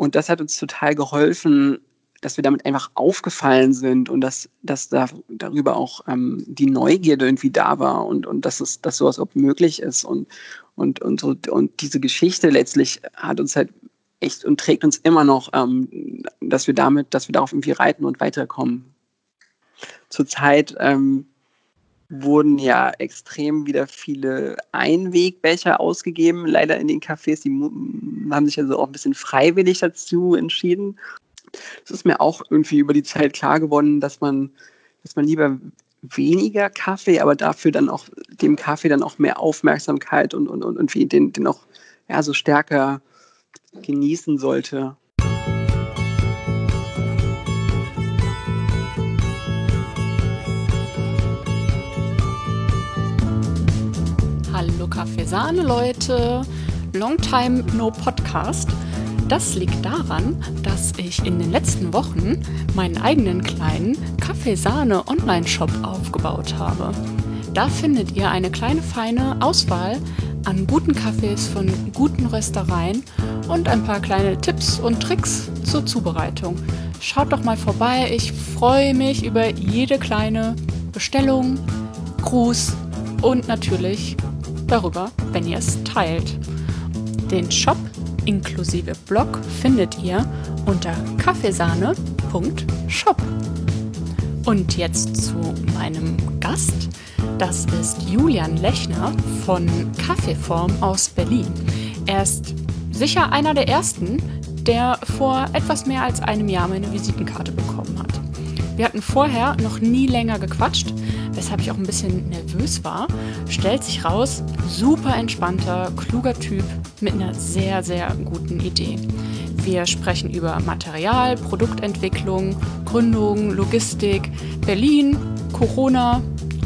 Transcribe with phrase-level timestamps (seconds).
[0.00, 1.78] Und das hat uns total geholfen,
[2.22, 7.26] dass wir damit einfach aufgefallen sind und dass, dass da darüber auch ähm, die Neugierde
[7.26, 10.04] irgendwie da war und, und dass, es, dass sowas auch möglich ist.
[10.04, 10.26] Und,
[10.74, 13.74] und, und, so, und diese Geschichte letztlich hat uns halt
[14.20, 18.06] echt und trägt uns immer noch, ähm, dass wir damit, dass wir darauf irgendwie reiten
[18.06, 18.86] und weiterkommen.
[20.08, 21.26] Zurzeit ähm,
[22.10, 27.42] wurden ja extrem wieder viele Einwegbecher ausgegeben, leider in den Cafés.
[27.42, 27.50] Die
[28.32, 30.98] haben sich also auch ein bisschen freiwillig dazu entschieden.
[31.84, 34.50] Es ist mir auch irgendwie über die Zeit klar geworden, dass man,
[35.04, 35.58] dass man lieber
[36.02, 38.06] weniger Kaffee, aber dafür dann auch
[38.42, 41.60] dem Kaffee dann auch mehr Aufmerksamkeit und, und, und irgendwie den, den auch
[42.08, 43.00] ja, so stärker
[43.82, 44.96] genießen sollte.
[55.00, 56.42] Kaffeesahne Leute,
[56.92, 58.68] Long Time No Podcast.
[59.28, 62.42] Das liegt daran, dass ich in den letzten Wochen
[62.74, 66.92] meinen eigenen kleinen Kaffeesahne Online-Shop aufgebaut habe.
[67.54, 69.96] Da findet ihr eine kleine feine Auswahl
[70.44, 73.02] an guten Kaffees von guten Röstereien
[73.48, 76.56] und ein paar kleine Tipps und Tricks zur Zubereitung.
[77.00, 80.56] Schaut doch mal vorbei, ich freue mich über jede kleine
[80.92, 81.58] Bestellung,
[82.20, 82.74] Gruß
[83.22, 84.18] und natürlich
[84.70, 86.38] darüber, wenn ihr es teilt.
[87.30, 87.76] Den Shop
[88.24, 90.24] inklusive Blog findet ihr
[90.66, 93.16] unter kaffeesahne.shop.
[94.46, 95.34] Und jetzt zu
[95.74, 96.88] meinem Gast.
[97.38, 99.12] Das ist Julian Lechner
[99.44, 101.46] von Kaffeeform aus Berlin.
[102.06, 102.54] Er ist
[102.92, 104.18] sicher einer der ersten,
[104.62, 108.12] der vor etwas mehr als einem Jahr meine Visitenkarte bekommen hat.
[108.76, 110.94] Wir hatten vorher noch nie länger gequatscht,
[111.40, 113.08] weshalb ich auch ein bisschen nervös war.
[113.48, 116.62] Stellt sich raus, super entspannter, kluger Typ
[117.00, 118.98] mit einer sehr, sehr guten Idee.
[119.64, 124.30] Wir sprechen über Material, Produktentwicklung, Gründung, Logistik,
[124.66, 125.16] Berlin,
[125.54, 126.20] Corona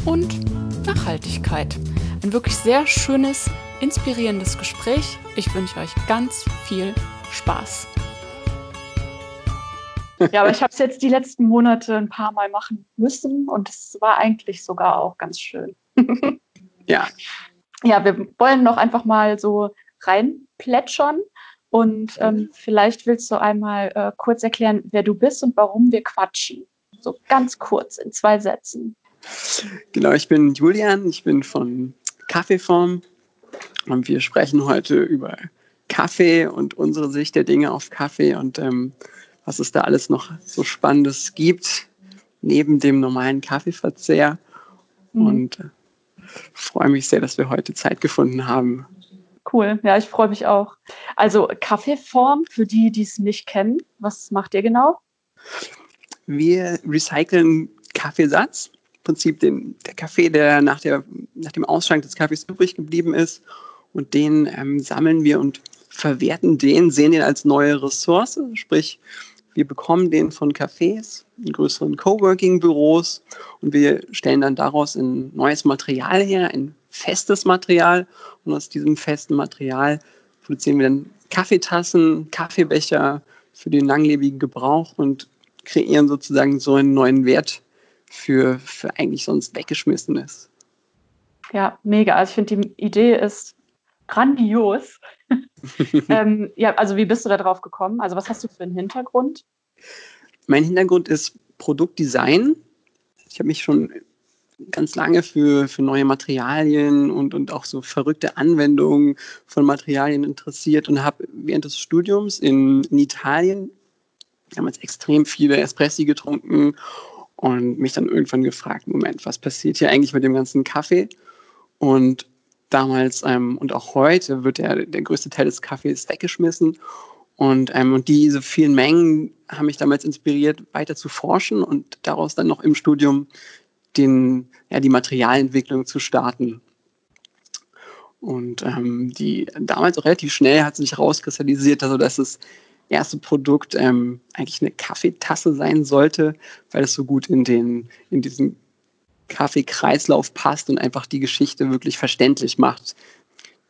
[0.05, 0.41] und
[0.87, 1.77] Nachhaltigkeit.
[2.25, 3.49] Ein wirklich sehr schönes,
[3.81, 5.19] inspirierendes Gespräch.
[5.37, 6.95] Ich wünsche euch ganz viel
[7.31, 7.87] Spaß.
[10.33, 13.69] Ja, aber ich habe es jetzt die letzten Monate ein paar Mal machen müssen und
[13.69, 15.75] es war eigentlich sogar auch ganz schön.
[16.89, 17.09] ja.
[17.83, 21.21] Ja, wir wollen noch einfach mal so reinplätschern
[21.71, 26.03] und ähm, vielleicht willst du einmal äh, kurz erklären, wer du bist und warum wir
[26.03, 26.67] quatschen.
[27.01, 28.97] So ganz kurz in zwei Sätzen.
[29.93, 31.95] Genau, ich bin Julian, ich bin von
[32.29, 33.03] Kaffeeform
[33.87, 35.37] und wir sprechen heute über
[35.89, 38.93] Kaffee und unsere Sicht der Dinge auf Kaffee und ähm,
[39.45, 41.89] was es da alles noch so Spannendes gibt,
[42.43, 44.39] neben dem normalen Kaffeeverzehr.
[45.13, 45.27] Mhm.
[45.27, 45.65] Und äh,
[46.53, 48.87] freue mich sehr, dass wir heute Zeit gefunden haben.
[49.53, 50.77] Cool, ja, ich freue mich auch.
[51.17, 54.99] Also Kaffeeform, für die, die es nicht kennen, was macht ihr genau?
[56.27, 62.15] Wir recyceln Kaffeesatz, im Prinzip den, der Kaffee, der nach, der nach dem Ausschank des
[62.15, 63.43] Kaffees übrig geblieben ist.
[63.93, 68.99] Und den ähm, sammeln wir und verwerten den, sehen den als neue Ressource, sprich
[69.55, 73.23] wir bekommen den von Cafés, größeren Coworking-Büros
[73.61, 78.07] und wir stellen dann daraus ein neues Material her, ein festes Material.
[78.45, 80.01] Und aus diesem festen Material
[80.45, 83.23] produzieren wir dann Kaffeetassen, Kaffeebecher
[83.53, 85.29] für den langlebigen Gebrauch und
[85.65, 87.63] kreieren sozusagen so einen neuen Wert
[88.11, 90.51] für, für eigentlich sonst weggeschmissenes.
[91.53, 92.15] Ja, mega.
[92.15, 93.55] Also ich finde, die Idee ist
[94.07, 95.01] grandios.
[96.09, 98.01] ähm, ja, also wie bist du da drauf gekommen?
[98.01, 99.45] Also was hast du für einen Hintergrund?
[100.47, 102.57] Mein Hintergrund ist Produktdesign.
[103.29, 103.91] Ich habe mich schon
[104.71, 109.17] ganz lange für, für neue Materialien und, und auch so verrückte Anwendungen
[109.47, 113.71] von Materialien interessiert und habe während des Studiums in, in Italien
[114.55, 116.77] damals extrem viele Espressi getrunken
[117.37, 121.09] und mich dann irgendwann gefragt, Moment, was passiert hier eigentlich mit dem ganzen Kaffee?
[121.79, 122.27] Und
[122.71, 126.79] damals ähm, und auch heute wird der, der größte Teil des Kaffees weggeschmissen.
[127.37, 132.35] Und, ähm, und diese vielen Mengen haben mich damals inspiriert, weiter zu forschen und daraus
[132.35, 133.27] dann noch im Studium
[133.97, 136.61] den, ja, die Materialentwicklung zu starten.
[138.21, 142.39] Und ähm, die damals auch relativ schnell hat sich herauskristallisiert, also dass das
[142.89, 146.35] erste Produkt ähm, eigentlich eine Kaffeetasse sein sollte,
[146.71, 148.57] weil es so gut in den in diesen
[149.29, 152.95] Kaffeekreislauf passt und einfach die Geschichte wirklich verständlich macht,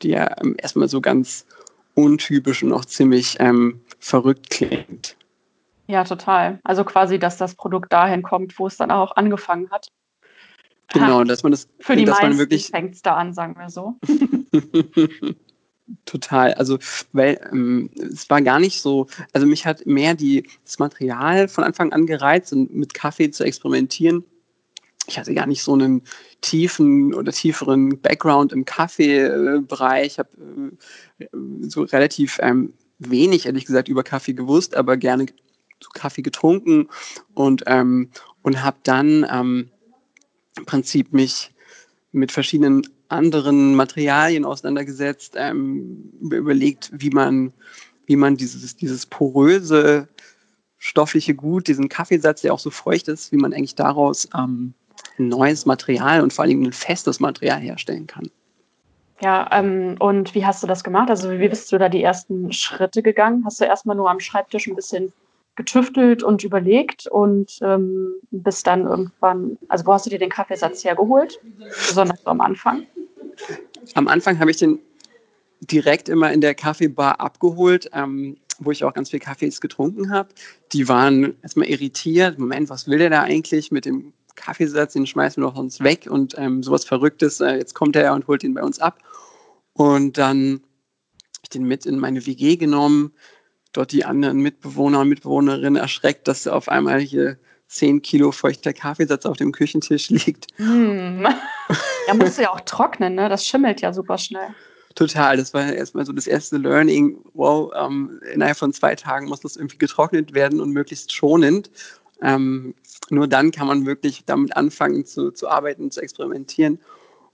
[0.02, 1.46] die ja ähm, erstmal so ganz
[1.94, 5.16] untypisch und auch ziemlich ähm, verrückt klingt.
[5.86, 6.60] Ja, total.
[6.64, 9.88] Also quasi, dass das Produkt dahin kommt, wo es dann auch angefangen hat.
[10.88, 13.96] Genau, dass man das für die dass meisten fängt es da an, sagen wir so.
[16.06, 16.54] Total.
[16.54, 16.78] Also,
[17.12, 21.62] weil ähm, es war gar nicht so, also mich hat mehr die, das Material von
[21.62, 24.24] Anfang an gereizt und mit Kaffee zu experimentieren.
[25.06, 26.02] Ich hatte gar nicht so einen
[26.40, 30.06] tiefen oder tieferen Background im Kaffeebereich.
[30.06, 30.30] Ich habe
[31.18, 31.26] äh,
[31.62, 35.26] so relativ ähm, wenig, ehrlich gesagt, über Kaffee gewusst, aber gerne
[35.80, 36.88] so Kaffee getrunken
[37.34, 38.10] und, ähm,
[38.42, 39.70] und habe dann ähm,
[40.56, 41.52] im Prinzip mich
[42.12, 47.52] mit verschiedenen anderen Materialien auseinandergesetzt, ähm, überlegt, wie man,
[48.06, 50.08] wie man dieses, dieses poröse
[50.78, 54.74] stoffliche Gut, diesen Kaffeesatz, der auch so feucht ist, wie man eigentlich daraus ähm,
[55.18, 58.30] ein neues Material und vor allem ein festes Material herstellen kann.
[59.20, 61.08] Ja, ähm, und wie hast du das gemacht?
[61.08, 63.44] Also wie bist du da die ersten Schritte gegangen?
[63.44, 65.12] Hast du erstmal nur am Schreibtisch ein bisschen
[65.56, 70.84] getüftelt und überlegt und ähm, bis dann irgendwann, also wo hast du dir den Kaffeesatz
[70.84, 71.40] hergeholt?
[71.88, 72.86] Besonders so am Anfang?
[73.94, 74.80] Am Anfang habe ich den
[75.60, 80.28] direkt immer in der Kaffeebar abgeholt, ähm, wo ich auch ganz viel Kaffees getrunken habe.
[80.72, 82.38] Die waren erstmal irritiert.
[82.38, 84.92] Moment, was will der da eigentlich mit dem Kaffeesatz?
[84.92, 87.40] Den schmeißen wir doch sonst weg und ähm, sowas Verrücktes.
[87.40, 88.98] Äh, jetzt kommt er und holt ihn bei uns ab.
[89.72, 93.12] Und dann habe ich den mit in meine WG genommen,
[93.72, 97.38] dort die anderen Mitbewohner und Mitbewohnerinnen erschreckt, dass auf einmal hier
[97.68, 100.46] 10 Kilo feuchter Kaffeesatz auf dem Küchentisch liegt.
[100.56, 101.26] Hm.
[102.06, 103.28] Ja, musst du ja auch trocknen, ne?
[103.28, 104.54] Das schimmelt ja super schnell.
[104.94, 107.18] Total, das war erstmal so das erste Learning.
[107.32, 111.70] Wow, ähm, innerhalb von zwei Tagen muss das irgendwie getrocknet werden und möglichst schonend.
[112.22, 112.74] Ähm,
[113.10, 116.78] nur dann kann man wirklich damit anfangen zu, zu arbeiten, zu experimentieren.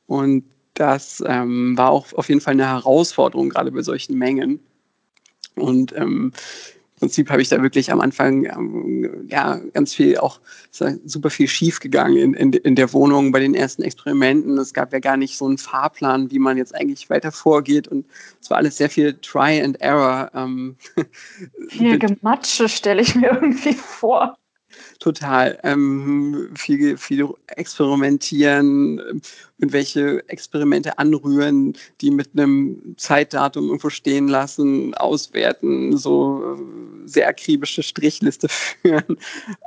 [0.06, 0.44] Und
[0.74, 4.60] das ähm, war auch auf jeden Fall eine Herausforderung, gerade bei solchen Mengen.
[5.54, 6.32] Und ähm,
[7.00, 10.40] im Prinzip habe ich da wirklich am Anfang ähm, ja ganz viel auch
[10.70, 14.58] super viel schief gegangen in, in, in der Wohnung bei den ersten Experimenten.
[14.58, 17.88] Es gab ja gar nicht so einen Fahrplan, wie man jetzt eigentlich weiter vorgeht.
[17.88, 18.06] Und
[18.40, 20.30] es war alles sehr viel Try and Error.
[20.34, 20.76] Ähm,
[21.68, 24.36] viel Gematsche stelle ich mir irgendwie vor.
[25.00, 25.58] Total.
[25.62, 29.22] Ähm, viel, viel experimentieren,
[29.58, 37.82] irgendwelche Experimente anrühren, die mit einem Zeitdatum irgendwo stehen lassen, auswerten, so äh, sehr akribische
[37.82, 39.16] Strichliste führen.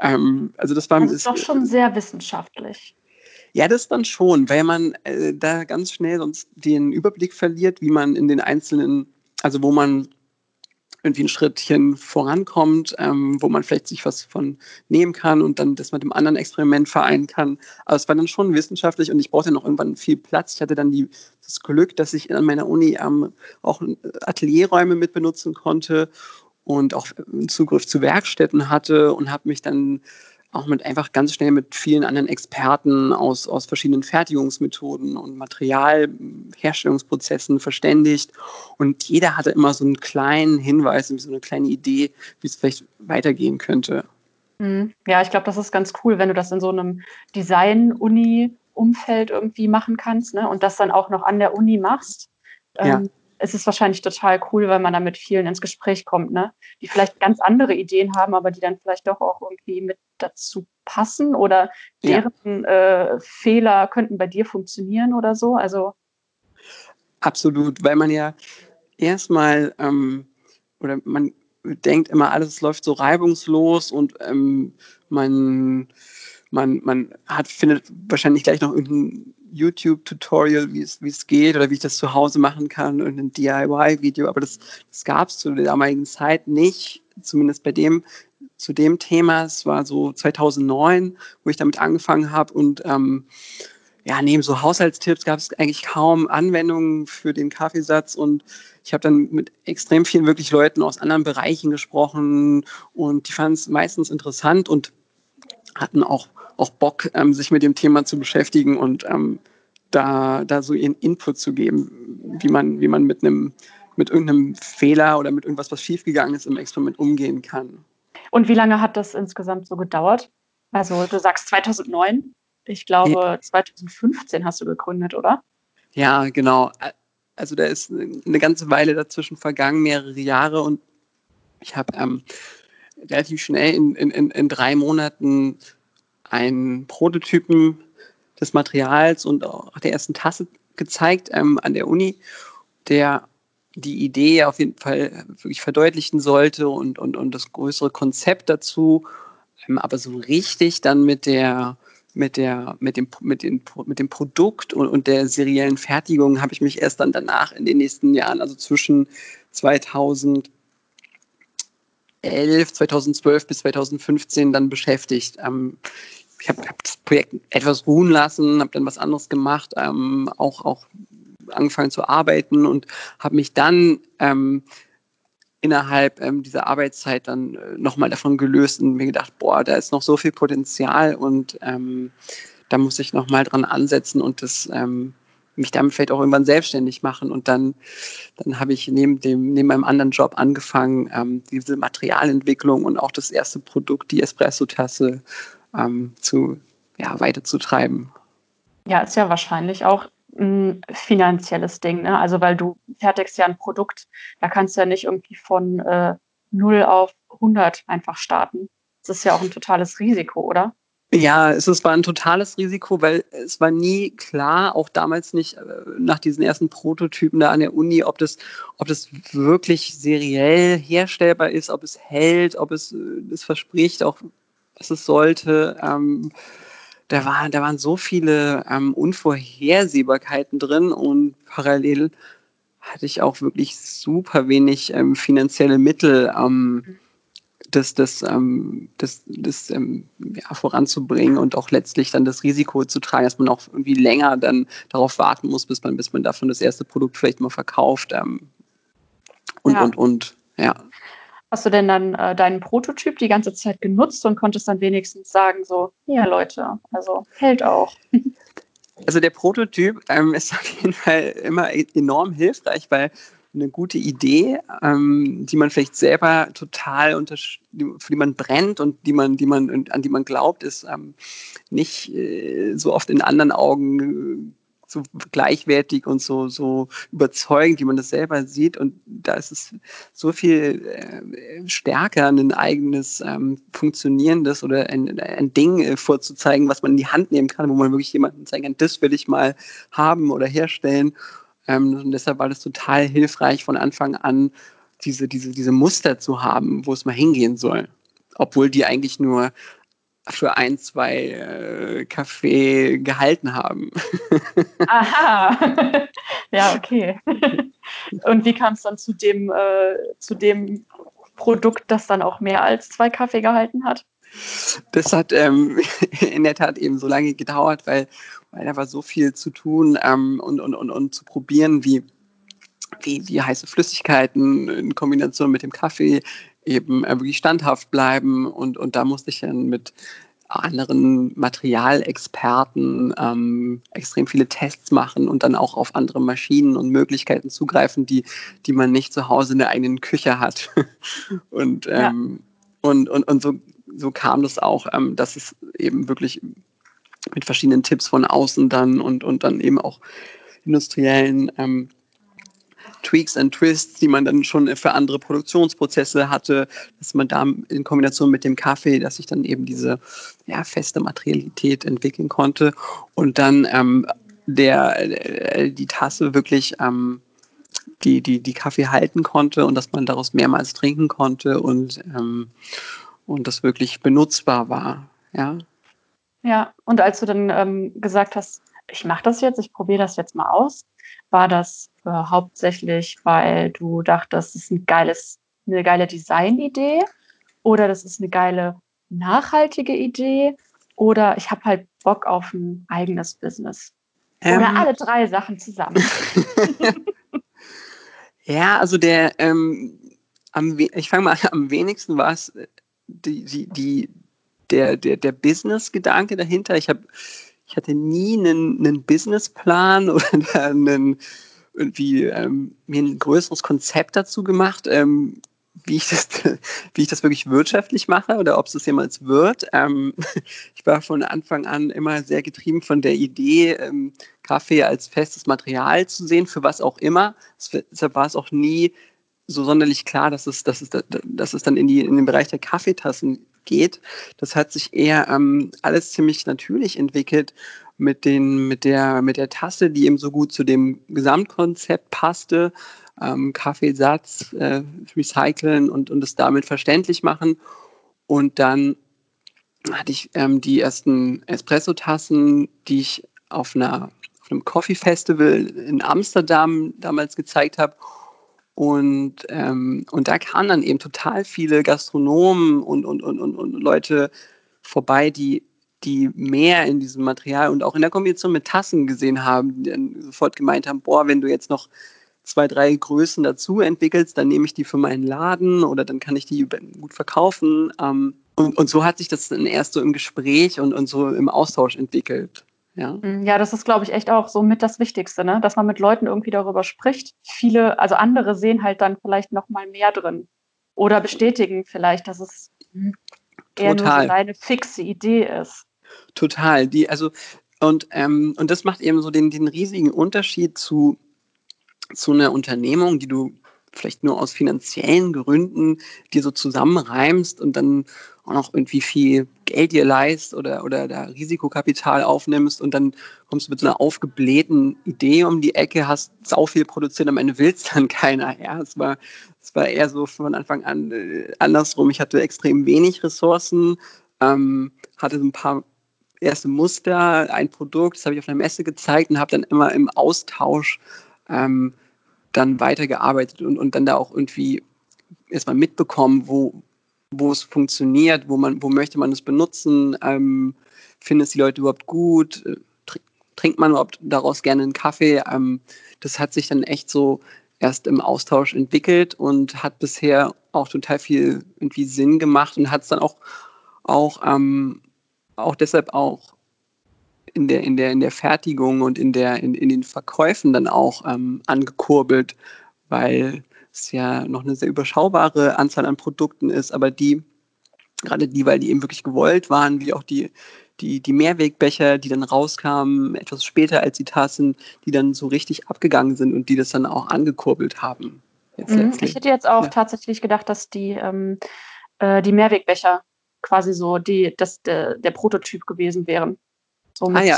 [0.02, 2.96] Ähm, also das war das ist doch schon sehr wissenschaftlich.
[3.54, 7.90] Ja, das dann schon, weil man äh, da ganz schnell sonst den Überblick verliert, wie
[7.90, 9.08] man in den einzelnen,
[9.42, 10.08] also wo man
[11.04, 14.58] irgendwie ein Schrittchen vorankommt, ähm, wo man vielleicht sich was von
[14.88, 17.60] nehmen kann und dann das mit dem anderen Experiment vereinen kann.
[17.86, 20.56] Aber es war dann schon wissenschaftlich und ich brauchte noch irgendwann viel Platz.
[20.56, 21.10] Ich hatte dann die,
[21.44, 23.82] das Glück, dass ich an meiner Uni ähm, auch
[24.22, 26.10] Atelierräume mit benutzen konnte
[26.64, 27.08] und auch
[27.48, 30.00] Zugriff zu Werkstätten hatte und habe mich dann
[30.54, 37.60] auch mit einfach ganz schnell mit vielen anderen Experten aus, aus verschiedenen Fertigungsmethoden und Materialherstellungsprozessen
[37.60, 38.32] verständigt.
[38.78, 42.86] Und jeder hatte immer so einen kleinen Hinweis, so eine kleine Idee, wie es vielleicht
[43.00, 44.06] weitergehen könnte.
[44.60, 44.94] Mhm.
[45.08, 47.02] Ja, ich glaube, das ist ganz cool, wenn du das in so einem
[47.36, 50.48] Design-Uni-Umfeld irgendwie machen kannst ne?
[50.48, 52.30] und das dann auch noch an der Uni machst.
[52.78, 53.02] Ja.
[53.38, 56.54] Es ist wahrscheinlich total cool, weil man da mit vielen ins Gespräch kommt, ne?
[56.82, 60.66] die vielleicht ganz andere Ideen haben, aber die dann vielleicht doch auch irgendwie mit dazu
[60.86, 61.70] passen oder
[62.04, 63.16] deren ja.
[63.16, 65.56] äh, Fehler könnten bei dir funktionieren oder so.
[65.56, 65.94] Also
[67.20, 68.34] absolut, weil man ja
[68.98, 70.28] erstmal ähm,
[70.80, 71.34] oder man
[71.64, 74.74] denkt immer, alles läuft so reibungslos und ähm,
[75.10, 75.88] man
[76.54, 81.80] man, man hat, findet wahrscheinlich gleich noch irgendein YouTube-Tutorial, wie es, geht oder wie ich
[81.80, 85.66] das zu Hause machen kann und ein DIY-Video, aber das, das gab es zu der
[85.66, 88.04] damaligen Zeit nicht, zumindest bei dem,
[88.58, 89.44] zu dem Thema.
[89.44, 93.26] Es war so 2009, wo ich damit angefangen habe und ähm,
[94.06, 98.44] ja, neben so Haushaltstipps gab es eigentlich kaum Anwendungen für den Kaffeesatz und
[98.84, 103.54] ich habe dann mit extrem vielen wirklich Leuten aus anderen Bereichen gesprochen und die fanden
[103.54, 104.92] es meistens interessant und
[105.76, 109.40] hatten auch auch Bock, ähm, sich mit dem Thema zu beschäftigen und ähm,
[109.92, 113.54] da, da so ihren Input zu geben, wie man, wie man mit einem
[113.96, 117.84] mit irgendeinem Fehler oder mit irgendwas, was schiefgegangen ist, im Experiment umgehen kann.
[118.32, 120.32] Und wie lange hat das insgesamt so gedauert?
[120.72, 122.34] Also du sagst 2009,
[122.66, 123.42] ich glaube ja.
[123.42, 125.44] 2015 hast du gegründet, oder?
[125.92, 126.72] Ja, genau.
[127.36, 130.82] Also da ist eine ganze Weile dazwischen vergangen, mehrere Jahre und
[131.60, 132.24] ich habe ähm,
[133.10, 135.58] relativ schnell in, in, in drei Monaten
[136.34, 137.78] einen Prototypen
[138.42, 142.18] des Materials und auch der ersten Tasse gezeigt ähm, an der Uni,
[142.88, 143.28] der
[143.76, 149.06] die Idee auf jeden Fall wirklich verdeutlichen sollte und, und, und das größere Konzept dazu,
[149.68, 151.78] ähm, aber so richtig dann mit der
[152.16, 156.54] mit der, mit dem, mit den, mit dem Produkt und, und der seriellen Fertigung habe
[156.54, 159.08] ich mich erst dann danach in den nächsten Jahren, also zwischen
[159.50, 160.46] 2011,
[162.22, 165.38] 2012 bis 2015 dann beschäftigt.
[165.44, 165.78] Ähm,
[166.44, 170.66] ich habe hab das Projekt etwas ruhen lassen, habe dann was anderes gemacht, ähm, auch,
[170.66, 170.86] auch
[171.52, 172.86] angefangen zu arbeiten und
[173.18, 174.64] habe mich dann ähm,
[175.62, 179.94] innerhalb ähm, dieser Arbeitszeit dann äh, nochmal davon gelöst und mir gedacht, boah, da ist
[179.94, 182.12] noch so viel Potenzial und ähm,
[182.68, 185.14] da muss ich nochmal dran ansetzen und das ähm,
[185.56, 187.32] mich damit vielleicht auch irgendwann selbstständig machen.
[187.32, 187.76] Und dann,
[188.38, 193.12] dann habe ich neben dem, neben meinem anderen Job angefangen, ähm, diese Materialentwicklung und auch
[193.12, 195.22] das erste Produkt, die Espresso-Tasse,
[195.78, 196.60] ähm, zu,
[196.98, 198.12] ja, weiterzutreiben.
[198.88, 202.18] Ja, ist ja wahrscheinlich auch ein finanzielles Ding, ne?
[202.18, 204.08] Also weil du fertigst ja ein Produkt,
[204.40, 206.16] da kannst du ja nicht irgendwie von äh,
[206.52, 208.70] 0 auf 100 einfach starten.
[209.06, 210.74] Das ist ja auch ein totales Risiko, oder?
[211.14, 215.62] Ja, es war ein totales Risiko, weil es war nie klar, auch damals nicht äh,
[216.00, 218.38] nach diesen ersten Prototypen da an der Uni, ob das,
[218.78, 222.96] ob das wirklich seriell herstellbar ist, ob es hält, ob es
[223.32, 224.18] es verspricht, auch
[224.78, 225.78] was es sollte.
[225.82, 226.32] Ähm,
[227.08, 232.12] da, war, da waren so viele ähm, Unvorhersehbarkeiten drin und parallel
[232.80, 236.98] hatte ich auch wirklich super wenig ähm, finanzielle Mittel, ähm,
[237.76, 243.00] das, das, ähm, das, das ähm, ja, voranzubringen und auch letztlich dann das Risiko zu
[243.00, 246.50] tragen, dass man auch irgendwie länger dann darauf warten muss, bis man, bis man davon
[246.50, 248.12] das erste Produkt vielleicht mal verkauft.
[248.14, 248.42] Ähm,
[249.64, 249.84] und, ja.
[249.84, 250.76] und, und, ja.
[251.54, 255.30] Hast du denn dann äh, deinen Prototyp die ganze Zeit genutzt und konntest dann wenigstens
[255.30, 257.94] sagen, so, ja Leute, also hält auch.
[259.08, 263.12] Also der Prototyp ähm, ist auf jeden Fall immer enorm hilfreich, weil
[263.54, 269.06] eine gute Idee, ähm, die man vielleicht selber total unter, für die man brennt und
[269.06, 271.16] die man, die man, an die man glaubt, ist ähm,
[271.72, 274.56] nicht äh, so oft in anderen Augen
[274.94, 278.78] so gleichwertig und so, so überzeugend, wie man das selber sieht.
[278.78, 279.76] Und da ist es
[280.14, 286.82] so viel äh, stärker, ein eigenes ähm, funktionierendes oder ein, ein Ding äh, vorzuzeigen, was
[286.82, 289.28] man in die Hand nehmen kann, wo man wirklich jemanden zeigen kann, das will ich
[289.28, 289.56] mal
[289.92, 291.14] haben oder herstellen.
[291.68, 294.52] Ähm, und deshalb war das total hilfreich von Anfang an,
[295.04, 297.88] diese, diese, diese Muster zu haben, wo es mal hingehen soll.
[298.36, 299.52] Obwohl die eigentlich nur
[300.30, 303.92] für ein, zwei äh, Kaffee gehalten haben.
[304.88, 306.08] Aha,
[306.52, 307.20] ja, okay.
[308.24, 310.86] Und wie kam es dann zu dem, äh, zu dem
[311.36, 314.06] Produkt, das dann auch mehr als zwei Kaffee gehalten hat?
[314.94, 315.80] Das hat ähm,
[316.22, 318.08] in der Tat eben so lange gedauert, weil,
[318.52, 322.04] weil da war so viel zu tun ähm, und, und, und, und zu probieren, wie,
[323.02, 326.22] wie, wie heiße Flüssigkeiten in Kombination mit dem Kaffee
[326.66, 328.46] eben äh, wirklich standhaft bleiben.
[328.46, 329.94] Und, und da musste ich dann mit
[330.48, 337.50] anderen Materialexperten ähm, extrem viele Tests machen und dann auch auf andere Maschinen und Möglichkeiten
[337.50, 338.24] zugreifen, die,
[338.66, 340.70] die man nicht zu Hause in der eigenen Küche hat.
[341.50, 342.40] und, ähm,
[342.84, 342.90] ja.
[342.90, 343.56] und, und, und so,
[343.96, 346.42] so kam das auch, ähm, dass es eben wirklich
[347.34, 350.00] mit verschiedenen Tipps von außen dann und, und dann eben auch
[350.66, 351.90] industriellen ähm,
[353.04, 356.68] Tweaks and Twists, die man dann schon für andere Produktionsprozesse hatte,
[357.00, 360.00] dass man da in Kombination mit dem Kaffee, dass ich dann eben diese
[360.46, 362.74] ja, feste Materialität entwickeln konnte
[363.16, 364.08] und dann ähm,
[364.46, 367.22] der, äh, die Tasse wirklich ähm,
[368.04, 372.50] die, die, die Kaffee halten konnte und dass man daraus mehrmals trinken konnte und, ähm,
[373.26, 375.10] und das wirklich benutzbar war.
[375.34, 375.58] Ja,
[376.42, 380.18] ja und als du dann ähm, gesagt hast, ich mache das jetzt, ich probiere das
[380.18, 380.86] jetzt mal aus,
[381.34, 387.02] war das äh, hauptsächlich, weil du dachtest, das ist ein geiles, eine geile Designidee
[387.64, 390.56] oder das ist eine geile nachhaltige Idee
[390.96, 393.92] oder ich habe halt Bock auf ein eigenes Business.
[394.44, 395.96] Oder ähm, alle drei Sachen zusammen.
[398.44, 400.00] ja, also der, ähm,
[400.52, 402.68] am, ich fange mal an, am wenigsten war es äh,
[403.08, 404.10] die, die, die,
[404.70, 406.76] der, der, der Business-Gedanke dahinter.
[406.76, 407.08] Ich habe
[407.74, 411.18] ich hatte nie einen, einen Businessplan oder einen,
[411.74, 415.42] irgendwie ähm, mir ein größeres Konzept dazu gemacht, ähm,
[415.86, 416.28] wie ich das,
[416.94, 419.66] wie ich das wirklich wirtschaftlich mache oder ob es das jemals wird.
[419.74, 420.14] Ähm,
[420.76, 424.14] ich war von Anfang an immer sehr getrieben von der Idee, ähm,
[424.44, 427.36] Kaffee als festes Material zu sehen, für was auch immer.
[427.90, 428.94] Deshalb war es auch nie
[429.48, 432.50] so sonderlich klar, dass es, dass es, dass es dann in, die, in den Bereich
[432.50, 434.02] der Kaffeetassen geht.
[434.38, 437.54] Das hat sich eher ähm, alles ziemlich natürlich entwickelt
[437.98, 442.72] mit, den, mit, der, mit der Tasse, die eben so gut zu dem Gesamtkonzept passte.
[443.22, 444.82] Ähm, Kaffeesatz äh,
[445.16, 447.58] recyceln und, und es damit verständlich machen.
[448.26, 448.96] Und dann
[449.92, 456.02] hatte ich ähm, die ersten Espresso-Tassen, die ich auf, einer, auf einem Coffee Festival in
[456.02, 457.96] Amsterdam damals gezeigt habe.
[458.76, 463.74] Und, ähm, und da kamen dann eben total viele Gastronomen und, und, und, und, und
[463.74, 464.32] Leute
[464.82, 465.64] vorbei, die,
[466.04, 469.90] die mehr in diesem Material und auch in der Kombination mit Tassen gesehen haben, die
[469.92, 471.88] dann sofort gemeint haben, boah, wenn du jetzt noch
[472.44, 476.36] zwei, drei Größen dazu entwickelst, dann nehme ich die für meinen Laden oder dann kann
[476.36, 476.68] ich die
[477.00, 477.92] gut verkaufen.
[478.02, 481.30] Ähm, und, und so hat sich das dann erst so im Gespräch und, und so
[481.30, 482.66] im Austausch entwickelt.
[482.96, 483.14] Ja.
[483.14, 485.60] Mm, ja, das ist, glaube ich, echt auch so mit das Wichtigste, ne?
[485.62, 487.34] dass man mit Leuten irgendwie darüber spricht.
[487.44, 490.48] Viele, also andere sehen halt dann vielleicht noch mal mehr drin
[490.96, 493.14] oder bestätigen vielleicht, dass es hm,
[493.78, 494.20] eher Total.
[494.20, 495.86] nur so eine fixe Idee ist.
[496.36, 496.88] Total.
[496.88, 497.32] Die, also,
[497.80, 501.18] und, ähm, und das macht eben so den, den riesigen Unterschied zu,
[502.14, 503.52] zu einer Unternehmung, die du
[503.94, 505.98] vielleicht nur aus finanziellen Gründen
[506.34, 508.06] dir so zusammenreimst und dann
[508.46, 513.16] auch noch irgendwie viel Geld dir leist oder, oder da Risikokapital aufnimmst und dann
[513.50, 517.38] kommst du mit so einer aufgeblähten Idee um die Ecke, hast sau viel produziert, am
[517.38, 518.60] Ende willst dann keiner.
[518.60, 519.18] Ja, es war,
[519.62, 522.10] es war eher so von Anfang an äh, andersrum.
[522.10, 523.98] Ich hatte extrem wenig Ressourcen,
[524.42, 525.84] ähm, hatte so ein paar
[526.42, 529.94] erste Muster, ein Produkt, das habe ich auf einer Messe gezeigt und habe dann immer
[529.94, 531.00] im Austausch
[531.48, 531.94] ähm,
[532.54, 534.82] dann weitergearbeitet und, und dann da auch irgendwie
[535.50, 536.82] erstmal mitbekommen, wo,
[537.32, 540.76] wo es funktioniert, wo man, wo möchte man es benutzen, ähm,
[541.20, 542.76] finden es die Leute überhaupt gut, äh,
[543.56, 545.42] trinkt man überhaupt daraus gerne einen Kaffee.
[545.52, 545.80] Ähm,
[546.20, 547.40] das hat sich dann echt so
[547.80, 553.04] erst im Austausch entwickelt und hat bisher auch total viel irgendwie Sinn gemacht und hat
[553.04, 553.36] es dann auch,
[554.04, 555.02] auch, ähm,
[555.56, 556.53] auch deshalb auch
[557.54, 560.88] in der, in der, in der Fertigung und in, der, in, in den Verkäufen dann
[560.88, 562.56] auch ähm, angekurbelt,
[563.10, 567.44] weil es ja noch eine sehr überschaubare Anzahl an Produkten ist, aber die,
[568.24, 570.52] gerade die, weil die eben wirklich gewollt waren, wie auch die,
[571.00, 575.88] die, die Mehrwegbecher, die dann rauskamen, etwas später als die Tassen, die dann so richtig
[575.88, 578.42] abgegangen sind und die das dann auch angekurbelt haben.
[578.78, 579.14] Mhm.
[579.22, 579.90] Ich hätte jetzt auch ja.
[579.90, 581.60] tatsächlich gedacht, dass die, ähm,
[582.20, 583.22] äh, die Mehrwegbecher
[583.62, 586.58] quasi so die, das, der, der Prototyp gewesen wären.
[587.18, 587.58] So mit, ah, ja.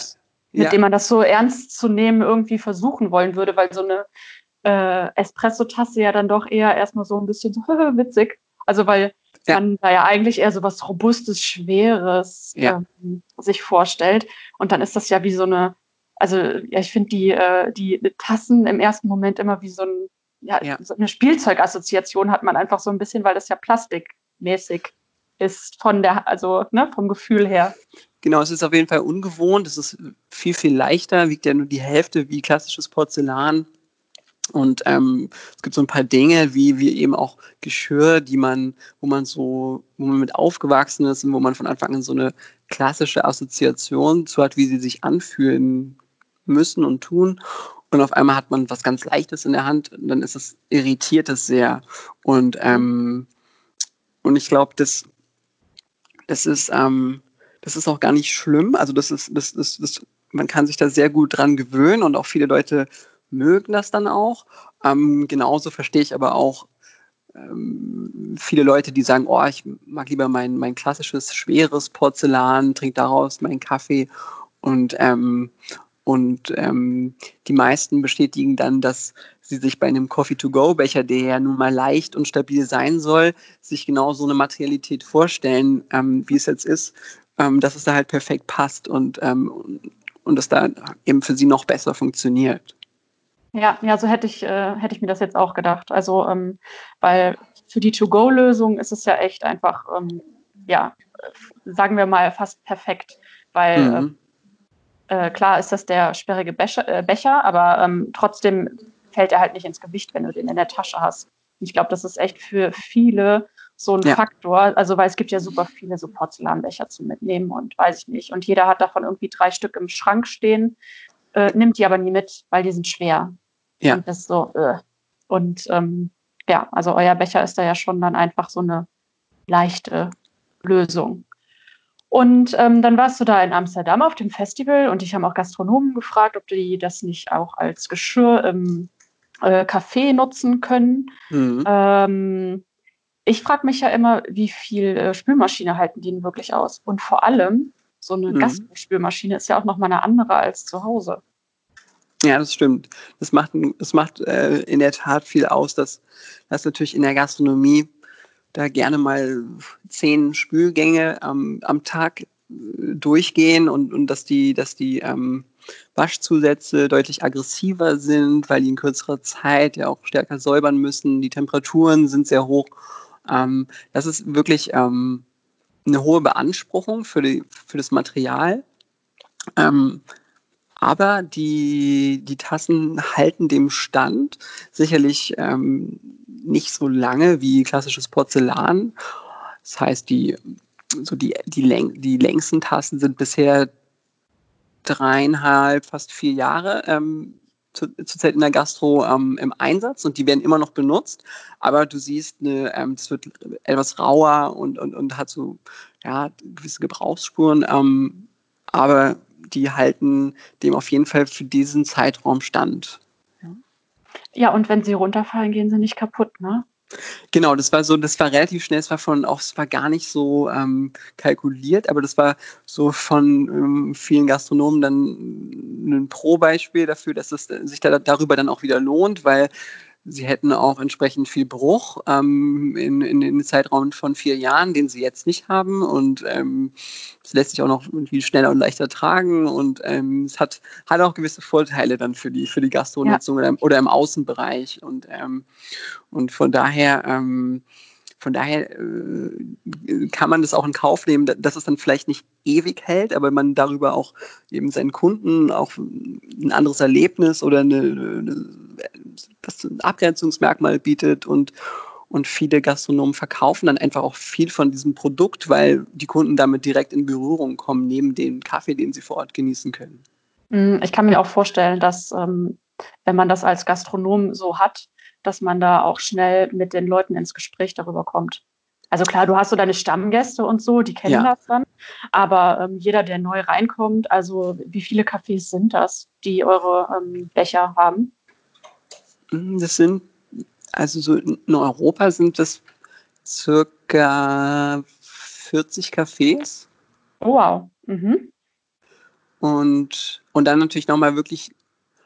[0.52, 0.70] mit ja.
[0.70, 4.06] dem man das so ernst zu nehmen irgendwie versuchen wollen würde, weil so eine
[4.63, 8.39] äh, Espresso-Tasse ja dann doch eher erstmal so ein bisschen so witzig.
[8.65, 9.13] Also weil
[9.48, 9.56] ja.
[9.56, 12.84] man da ja eigentlich eher so was Robustes, Schweres ja.
[13.04, 14.28] ähm, sich vorstellt.
[14.58, 15.76] Und dann ist das ja wie so eine,
[16.15, 20.08] also ja, ich finde die, äh, die Tassen im ersten Moment immer wie so, ein,
[20.41, 20.78] ja, ja.
[20.82, 24.94] so eine Spielzeugassoziation hat man einfach so ein bisschen, weil das ja plastikmäßig
[25.38, 27.76] ist von der, also ne, vom Gefühl her.
[28.26, 29.68] Genau, es ist auf jeden Fall ungewohnt.
[29.68, 30.00] Es ist
[30.32, 33.68] viel, viel leichter, wiegt ja nur die Hälfte wie klassisches Porzellan.
[34.52, 38.74] Und ähm, es gibt so ein paar Dinge, wie, wie eben auch Geschirr, die man,
[39.00, 42.14] wo man so, wo man mit aufgewachsen ist und wo man von Anfang an so
[42.14, 42.34] eine
[42.70, 45.96] klassische Assoziation zu hat, wie sie sich anfühlen
[46.48, 47.40] müssen und tun.
[47.92, 50.58] Und auf einmal hat man was ganz Leichtes in der Hand, und dann ist es,
[50.70, 51.84] irritiert es sehr.
[52.24, 53.28] Und, ähm,
[54.24, 55.04] und ich glaube, das,
[56.26, 57.22] das ist, ähm,
[57.65, 58.75] das ist auch gar nicht schlimm.
[58.75, 62.15] Also das ist, das, das, das, man kann sich da sehr gut dran gewöhnen und
[62.15, 62.88] auch viele Leute
[63.32, 64.45] mögen das dann auch.
[64.84, 66.67] Ähm, genauso verstehe ich aber auch
[67.34, 72.93] ähm, viele Leute, die sagen, oh, ich mag lieber mein, mein klassisches, schweres Porzellan, trinke
[72.93, 74.08] daraus meinen Kaffee.
[74.62, 75.49] Und, ähm,
[76.04, 77.15] und ähm,
[77.47, 82.15] die meisten bestätigen dann, dass sie sich bei einem Coffee-to-Go-Becher, der ja nun mal leicht
[82.15, 86.93] und stabil sein soll, sich genau so eine Materialität vorstellen, ähm, wie es jetzt ist,
[87.38, 89.80] ähm, dass es da halt perfekt passt und, ähm,
[90.24, 90.69] und es da
[91.06, 92.76] eben für sie noch besser funktioniert.
[93.54, 95.91] Ja, ja, so hätte ich, äh, hätte ich mir das jetzt auch gedacht.
[95.91, 96.60] Also, ähm,
[97.00, 100.21] weil für die To-Go-Lösung ist es ja echt einfach, ähm,
[100.67, 100.93] ja,
[101.65, 103.17] sagen wir mal, fast perfekt.
[103.54, 104.17] Weil mhm.
[105.08, 108.78] äh, klar ist das der sperrige Becher, äh, Becher aber ähm, trotzdem
[109.12, 111.30] fällt er halt nicht ins Gewicht, wenn du den in der Tasche hast.
[111.62, 114.16] Ich glaube, das ist echt für viele so ein ja.
[114.16, 114.78] Faktor.
[114.78, 118.32] Also, weil es gibt ja super viele so Porzellanbecher zu mitnehmen und weiß ich nicht.
[118.32, 120.78] Und jeder hat davon irgendwie drei Stück im Schrank stehen,
[121.34, 123.34] äh, nimmt die aber nie mit, weil die sind schwer.
[123.82, 123.96] Ja.
[123.96, 124.80] Und das ist so, äh.
[125.28, 126.12] Und ähm,
[126.48, 128.88] ja, also euer Becher ist da ja schon dann einfach so eine
[129.48, 130.12] leichte
[130.64, 131.26] Lösung.
[132.10, 135.34] Und ähm, dann warst du da in Amsterdam auf dem Festival und ich habe auch
[135.34, 138.90] Gastronomen gefragt, ob die das nicht auch als Geschirr im
[139.42, 141.12] äh, Café nutzen können.
[141.30, 141.64] Mhm.
[141.66, 142.64] Ähm,
[143.26, 146.82] ich frage mich ja immer, wie viel äh, Spülmaschine halten die denn wirklich aus?
[146.86, 148.40] Und vor allem, so eine mhm.
[148.40, 151.22] Gasspülmaschine ist ja auch nochmal eine andere als zu Hause.
[152.24, 152.90] Ja, das stimmt.
[153.20, 156.02] Das macht, das macht äh, in der Tat viel aus, dass,
[156.50, 157.90] dass natürlich in der Gastronomie
[158.54, 159.44] da gerne mal
[159.90, 165.44] zehn Spülgänge ähm, am Tag äh, durchgehen und, und dass die, dass die ähm,
[165.96, 171.22] Waschzusätze deutlich aggressiver sind, weil die in kürzerer Zeit ja auch stärker säubern müssen.
[171.22, 172.68] Die Temperaturen sind sehr hoch.
[173.30, 175.24] Ähm, das ist wirklich ähm,
[175.86, 178.64] eine hohe Beanspruchung für, die, für das Material.
[179.56, 180.02] Ähm,
[180.76, 184.38] aber die, die Tassen halten dem Stand.
[184.72, 188.94] Sicherlich ähm, nicht so lange wie klassisches Porzellan.
[189.64, 190.36] Das heißt, die,
[191.04, 193.70] so die, die, Läng die längsten Tassen sind bisher
[194.84, 197.34] dreieinhalb, fast vier Jahre ähm,
[197.76, 201.24] zurzeit zu in der Gastro ähm, im Einsatz und die werden immer noch benutzt.
[201.60, 203.28] Aber du siehst, eine, ähm, wird
[203.64, 205.58] etwas rauer und, und, und hat so
[206.04, 207.66] ja, gewisse Gebrauchsspuren.
[207.70, 208.28] Ähm,
[208.72, 209.18] aber
[209.54, 210.34] die halten
[210.64, 213.00] dem auf jeden Fall für diesen Zeitraum stand.
[214.34, 216.66] Ja und wenn sie runterfallen, gehen sie nicht kaputt, ne?
[217.32, 219.89] Genau, das war so, das war relativ schnell, es war von auch, es war gar
[219.89, 224.95] nicht so ähm, kalkuliert, aber das war so von ähm, vielen Gastronomen dann
[225.88, 229.50] ein Pro-Beispiel dafür, dass es sich da, darüber dann auch wieder lohnt, weil
[230.08, 234.88] Sie hätten auch entsprechend viel Bruch ähm, in, in den Zeitraum von vier Jahren, den
[234.88, 235.82] sie jetzt nicht haben.
[235.82, 236.72] Und ähm,
[237.24, 239.48] es lässt sich auch noch viel schneller und leichter tragen.
[239.48, 243.50] Und ähm, es hat, hat auch gewisse Vorteile dann für die, für die Gastronutzung ja.
[243.50, 244.84] oder, oder, im Außenbereich.
[244.84, 245.44] Und, ähm,
[246.12, 247.63] und von daher ähm,
[248.20, 252.26] von daher äh, kann man das auch in Kauf nehmen, dass es dann vielleicht nicht
[252.44, 254.15] ewig hält, aber man darüber auch
[254.50, 258.50] eben seinen Kunden auch ein anderes Erlebnis oder eine, eine,
[259.63, 261.51] ein Abgrenzungsmerkmal bietet und
[262.08, 266.63] und viele Gastronomen verkaufen dann einfach auch viel von diesem Produkt, weil die Kunden damit
[266.63, 270.04] direkt in Berührung kommen, neben dem Kaffee, den sie vor Ort genießen können.
[270.51, 272.58] Hm, ich kann mir auch vorstellen, dass ähm,
[273.06, 274.88] wenn man das als Gastronom so hat,
[275.23, 278.43] dass man da auch schnell mit den Leuten ins Gespräch darüber kommt.
[278.89, 281.36] Also klar, du hast so deine Stammgäste und so, die kennen ja.
[281.36, 281.63] das dann.
[282.12, 287.30] Aber ähm, jeder, der neu reinkommt, also wie viele Cafés sind das, die eure ähm,
[287.34, 288.14] Becher haben?
[289.32, 290.02] Das sind,
[290.72, 292.62] also so in Europa sind das
[293.26, 296.68] circa 40 Cafés.
[297.22, 297.70] Oh, wow.
[297.88, 298.32] Mhm.
[299.40, 301.52] Und, und dann natürlich nochmal wirklich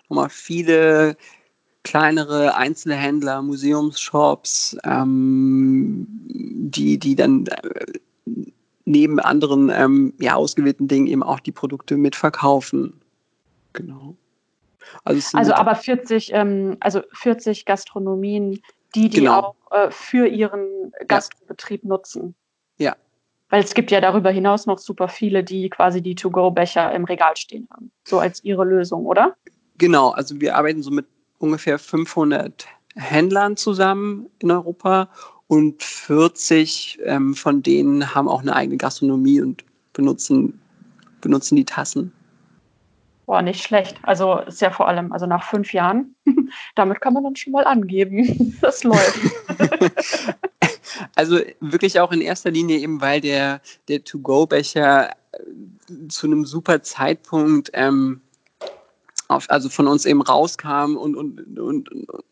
[0.10, 1.16] nochmal viele
[1.84, 7.86] kleinere Einzelhändler, Museumsshops, ähm, die, die dann äh,
[8.86, 12.94] neben anderen ähm, ja, ausgewählten Dingen eben auch die Produkte mitverkaufen.
[13.74, 14.16] Genau.
[15.04, 18.62] Also, also aber 40, ähm, also 40 Gastronomien,
[18.96, 19.40] die die genau.
[19.40, 21.90] auch äh, für ihren Gastrobetrieb ja.
[21.90, 22.36] nutzen.
[22.78, 22.96] Ja.
[23.50, 27.36] Weil es gibt ja darüber hinaus noch super viele, die quasi die To-Go-Becher im Regal
[27.36, 27.92] stehen haben.
[28.06, 29.36] So als ihre Lösung, oder?
[29.78, 31.06] Genau, also wir arbeiten so mit
[31.40, 35.10] ungefähr 500 Händlern zusammen in Europa
[35.48, 39.64] und 40 ähm, von denen haben auch eine eigene Gastronomie und
[39.94, 40.62] benutzen,
[41.22, 42.12] benutzen die Tassen.
[43.30, 43.96] Boah, nicht schlecht.
[44.02, 46.16] Also ist ja vor allem, also nach fünf Jahren,
[46.76, 48.58] damit kann man dann schon mal angeben.
[48.62, 49.20] Das läuft.
[51.14, 56.82] also wirklich auch in erster Linie eben, weil der, der To-Go-Becher äh, zu einem super
[56.82, 58.20] Zeitpunkt ähm,
[59.28, 61.90] auf, also von uns eben rauskam und, und, und,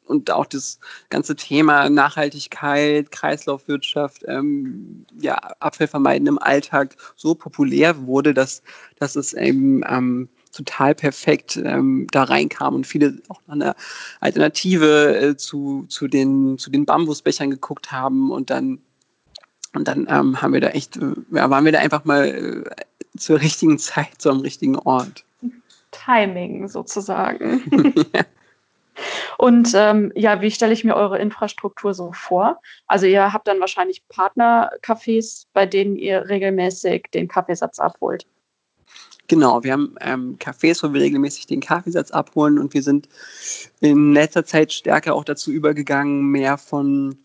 [0.08, 0.80] und auch das
[1.12, 8.64] ganze Thema Nachhaltigkeit, Kreislaufwirtschaft, ähm, ja, Abfallvermeiden im Alltag so populär wurde, dass,
[8.98, 13.76] dass es eben ähm, total perfekt ähm, da reinkam und viele auch nach einer
[14.20, 18.80] Alternative äh, zu, zu, den, zu den Bambusbechern geguckt haben und dann
[19.74, 23.18] und dann ähm, haben wir da echt, äh, ja, waren wir da einfach mal äh,
[23.18, 25.24] zur richtigen Zeit, so am richtigen Ort.
[25.92, 27.62] Timing sozusagen.
[29.38, 32.60] Und ähm, ja, wie stelle ich mir eure Infrastruktur so vor?
[32.88, 38.26] Also ihr habt dann wahrscheinlich Partnercafés, bei denen ihr regelmäßig den Kaffeesatz abholt.
[39.28, 43.10] Genau, wir haben ähm, Cafés, wo wir regelmäßig den Kaffeesatz abholen und wir sind
[43.82, 47.18] in letzter Zeit stärker auch dazu übergegangen, mehr von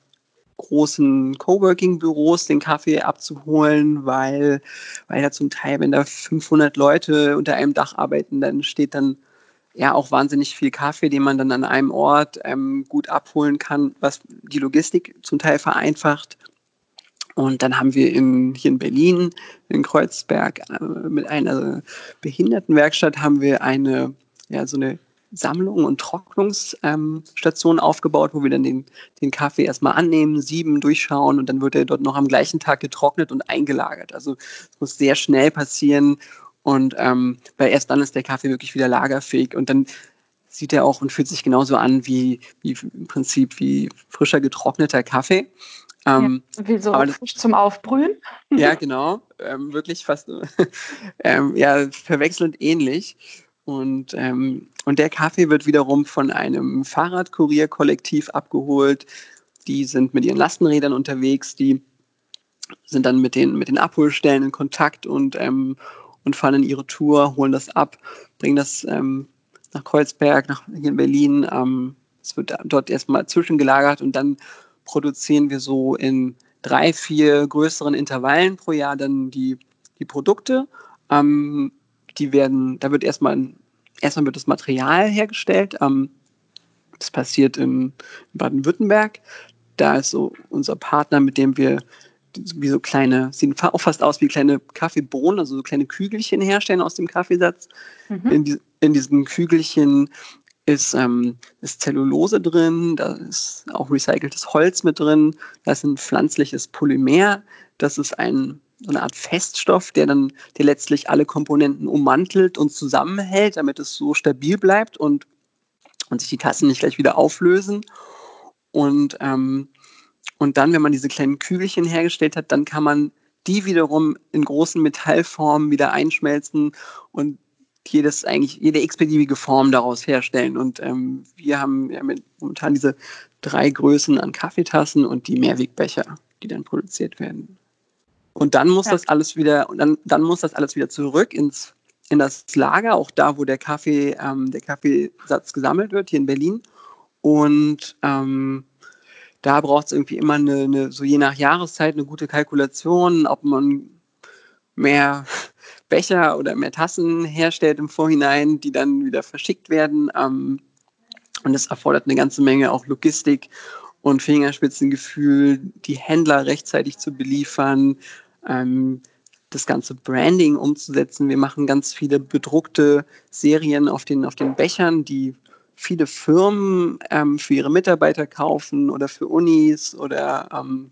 [0.57, 4.61] großen Coworking-Büros den Kaffee abzuholen, weil,
[5.09, 9.17] weil ja zum Teil, wenn da 500 Leute unter einem Dach arbeiten, dann steht dann
[9.75, 13.95] ja auch wahnsinnig viel Kaffee, den man dann an einem Ort ähm, gut abholen kann,
[14.01, 16.37] was die Logistik zum Teil vereinfacht.
[17.35, 19.31] Und dann haben wir in, hier in Berlin,
[19.69, 21.83] in Kreuzberg, äh, mit einer
[22.21, 24.15] Behindertenwerkstatt haben wir eine,
[24.49, 24.99] ja, so eine
[25.33, 28.85] Sammlung und Trocknungsstation ähm, aufgebaut, wo wir dann den,
[29.23, 32.81] den Kaffee erstmal annehmen, sieben, durchschauen und dann wird er dort noch am gleichen Tag
[32.81, 34.13] getrocknet und eingelagert.
[34.15, 36.19] Also es muss sehr schnell passieren
[36.63, 39.87] und ähm, weil erst dann ist der Kaffee wirklich wieder lagerfähig und dann
[40.49, 45.03] sieht er auch und fühlt sich genauso an wie, wie im Prinzip wie frischer getrockneter
[45.03, 45.51] Kaffee.
[46.07, 48.17] Ähm, ja, wie so das, zum Aufbrühen.
[48.51, 49.23] Ja, genau.
[49.39, 50.29] Ähm, wirklich fast
[51.25, 53.17] ähm, ja, verwechselnd ähnlich.
[53.65, 59.07] Und, ähm, und der Kaffee wird wiederum von einem Fahrradkurierkollektiv abgeholt.
[59.69, 61.81] Die sind mit ihren Lastenrädern unterwegs, die
[62.87, 65.77] sind dann mit den, mit den Abholstellen in Kontakt und, ähm,
[66.25, 67.99] und fahren in ihre Tour, holen das ab,
[68.39, 69.29] bringen das ähm,
[69.73, 71.47] nach Kreuzberg, nach hier in Berlin.
[71.51, 74.37] Ähm, es wird dort erstmal zwischengelagert und dann
[74.93, 79.57] produzieren wir so in drei, vier größeren Intervallen pro Jahr dann die,
[79.99, 80.69] die Produkte.
[81.09, 81.73] Ähm,
[82.19, 83.55] die werden, da wird erstmal,
[84.03, 85.77] erstmal wird das Material hergestellt.
[85.81, 86.11] Ähm,
[86.99, 87.95] das passiert in
[88.35, 89.21] Baden-Württemberg.
[89.79, 91.79] Da ist so unser Partner, mit dem wir
[92.57, 96.83] wie so kleine, sehen auch fast aus wie kleine Kaffeebohnen, also so kleine Kügelchen herstellen
[96.83, 97.69] aus dem Kaffeesatz.
[98.11, 98.31] Mhm.
[98.31, 100.11] In, die, in diesen Kügelchen
[100.67, 105.97] ist, ähm, ist Zellulose drin, da ist auch recyceltes Holz mit drin, da ist ein
[105.97, 107.43] pflanzliches Polymer,
[107.79, 112.71] das ist ein, so eine Art Feststoff, der dann der letztlich alle Komponenten ummantelt und
[112.71, 115.27] zusammenhält, damit es so stabil bleibt und,
[116.11, 117.81] und sich die Tassen nicht gleich wieder auflösen.
[118.71, 119.69] Und, ähm,
[120.39, 123.13] und dann, wenn man diese kleinen Kügelchen hergestellt hat, dann kann man
[123.47, 126.73] die wiederum in großen Metallformen wieder einschmelzen
[127.11, 127.39] und
[127.89, 130.57] jedes eigentlich jede x-beliebige Form daraus herstellen.
[130.57, 132.03] Und ähm, wir haben ja
[132.41, 132.97] momentan diese
[133.41, 136.05] drei Größen an Kaffeetassen und die Mehrwegbecher,
[136.43, 137.57] die dann produziert werden.
[138.35, 138.93] Und dann muss ja.
[138.93, 141.75] das alles wieder, und dann, dann muss das alles wieder zurück ins,
[142.09, 146.27] in das Lager, auch da, wo der Kaffee, ähm, der Kaffeesatz gesammelt wird, hier in
[146.27, 146.63] Berlin.
[147.21, 148.65] Und ähm,
[149.43, 153.45] da braucht es irgendwie immer eine, eine, so je nach Jahreszeit eine gute Kalkulation, ob
[153.45, 153.91] man
[154.77, 155.27] mehr
[155.93, 160.11] Becher oder mehr Tassen herstellt im Vorhinein, die dann wieder verschickt werden.
[160.17, 160.59] Ähm,
[161.45, 163.51] und das erfordert eine ganze Menge auch Logistik
[164.01, 167.97] und Fingerspitzengefühl, die Händler rechtzeitig zu beliefern,
[168.49, 169.03] ähm,
[169.51, 171.29] das ganze Branding umzusetzen.
[171.29, 175.35] Wir machen ganz viele bedruckte Serien auf den, auf den Bechern, die
[175.77, 180.91] viele Firmen ähm, für ihre Mitarbeiter kaufen oder für Unis oder ähm,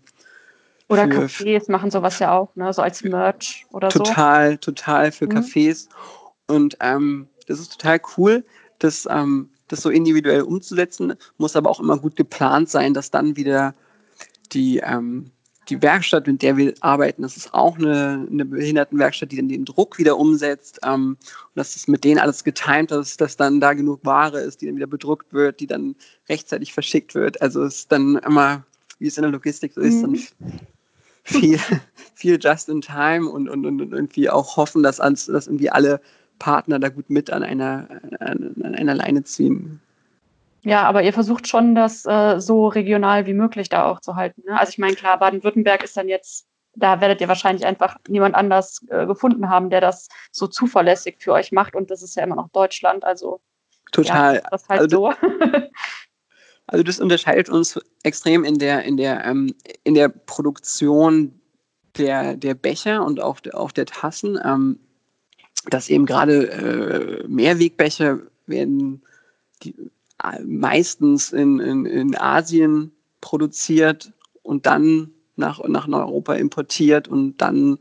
[0.91, 2.71] oder für, Cafés machen sowas ja auch, ne?
[2.73, 4.57] so als Merch oder total, so.
[4.57, 5.31] Total, total für mhm.
[5.31, 5.87] Cafés.
[6.47, 8.43] Und ähm, das ist total cool,
[8.79, 13.35] das, ähm, das so individuell umzusetzen, muss aber auch immer gut geplant sein, dass dann
[13.37, 13.73] wieder
[14.51, 15.31] die, ähm,
[15.69, 19.65] die Werkstatt, mit der wir arbeiten, das ist auch eine, eine Behindertenwerkstatt, die dann den
[19.65, 20.79] Druck wieder umsetzt.
[20.83, 24.61] Ähm, und das ist mit denen alles getimt, dass, dass dann da genug Ware ist,
[24.61, 25.95] die dann wieder bedruckt wird, die dann
[26.27, 27.41] rechtzeitig verschickt wird.
[27.41, 28.65] Also es ist dann immer,
[28.99, 30.01] wie es in der Logistik so ist, mhm.
[30.01, 30.59] dann
[31.31, 31.59] viel,
[32.15, 36.01] viel just in time und, und, und irgendwie auch hoffen, dass, dass irgendwie alle
[36.39, 37.87] Partner da gut mit an einer,
[38.19, 39.79] an, an einer Leine ziehen.
[40.63, 44.43] Ja, aber ihr versucht schon, das äh, so regional wie möglich da auch zu halten.
[44.45, 44.59] Ne?
[44.59, 48.85] Also ich meine, klar, Baden-Württemberg ist dann jetzt, da werdet ihr wahrscheinlich einfach niemand anders
[48.89, 51.75] äh, gefunden haben, der das so zuverlässig für euch macht.
[51.75, 53.41] Und das ist ja immer noch Deutschland, also
[53.91, 54.35] total.
[54.35, 55.27] Ja, das halt also, so.
[56.71, 59.53] Also das unterscheidet uns extrem in der, in der, ähm,
[59.83, 61.33] in der Produktion
[61.97, 64.79] der, der Becher und auch der, auch der Tassen, ähm,
[65.69, 69.01] dass eben gerade äh, Mehrwegbecher werden
[69.63, 69.75] die,
[70.23, 77.79] äh, meistens in, in, in Asien produziert und dann nach, nach Europa importiert und dann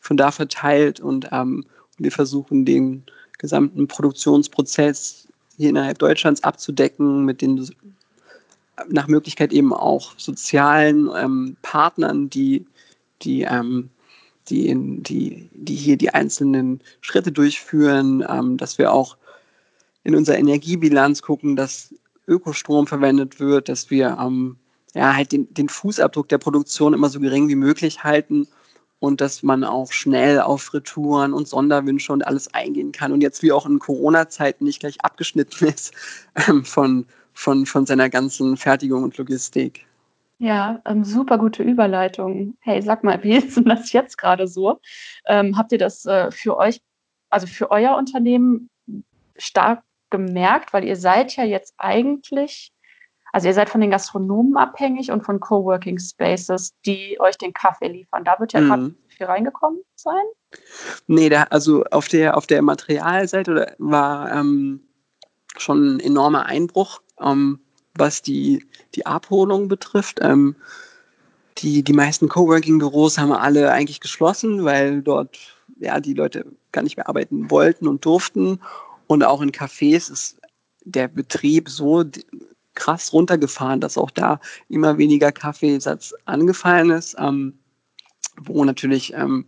[0.00, 1.64] von da verteilt und ähm,
[1.96, 3.04] wir versuchen den
[3.38, 7.64] gesamten Produktionsprozess hier innerhalb Deutschlands abzudecken mit den
[8.88, 12.66] nach Möglichkeit eben auch sozialen ähm, Partnern, die,
[13.22, 13.90] die, ähm,
[14.48, 19.16] die, in, die, die hier die einzelnen Schritte durchführen, ähm, dass wir auch
[20.04, 21.94] in unserer Energiebilanz gucken, dass
[22.26, 24.56] Ökostrom verwendet wird, dass wir ähm,
[24.94, 28.48] ja, halt den, den Fußabdruck der Produktion immer so gering wie möglich halten
[28.98, 33.12] und dass man auch schnell auf Retouren und Sonderwünsche und alles eingehen kann.
[33.12, 35.92] Und jetzt wie auch in Corona-Zeiten nicht gleich abgeschnitten ist
[36.46, 39.86] ähm, von, von, von seiner ganzen Fertigung und Logistik.
[40.42, 42.56] Ja, ähm, super gute Überleitung.
[42.58, 44.80] Hey, sag mal, wie ist denn das jetzt gerade so?
[45.26, 46.80] Ähm, habt ihr das äh, für euch,
[47.30, 48.68] also für euer Unternehmen
[49.36, 50.72] stark gemerkt?
[50.72, 52.72] Weil ihr seid ja jetzt eigentlich,
[53.32, 57.86] also ihr seid von den Gastronomen abhängig und von Coworking Spaces, die euch den Kaffee
[57.86, 58.24] liefern.
[58.24, 58.68] Da wird ja mhm.
[58.68, 60.24] gerade viel reingekommen sein.
[61.06, 64.80] Nee, da, also auf der, auf der Materialseite war ähm,
[65.56, 67.60] schon ein enormer Einbruch ähm,
[67.94, 70.18] was die, die Abholung betrifft.
[70.22, 70.56] Ähm,
[71.58, 75.38] die, die meisten Coworking-Büros haben alle eigentlich geschlossen, weil dort
[75.78, 78.60] ja, die Leute gar nicht mehr arbeiten wollten und durften.
[79.06, 80.40] Und auch in Cafés ist
[80.84, 82.04] der Betrieb so
[82.74, 87.58] krass runtergefahren, dass auch da immer weniger Kaffeesatz angefallen ist, ähm,
[88.40, 89.46] wo natürlich, ähm,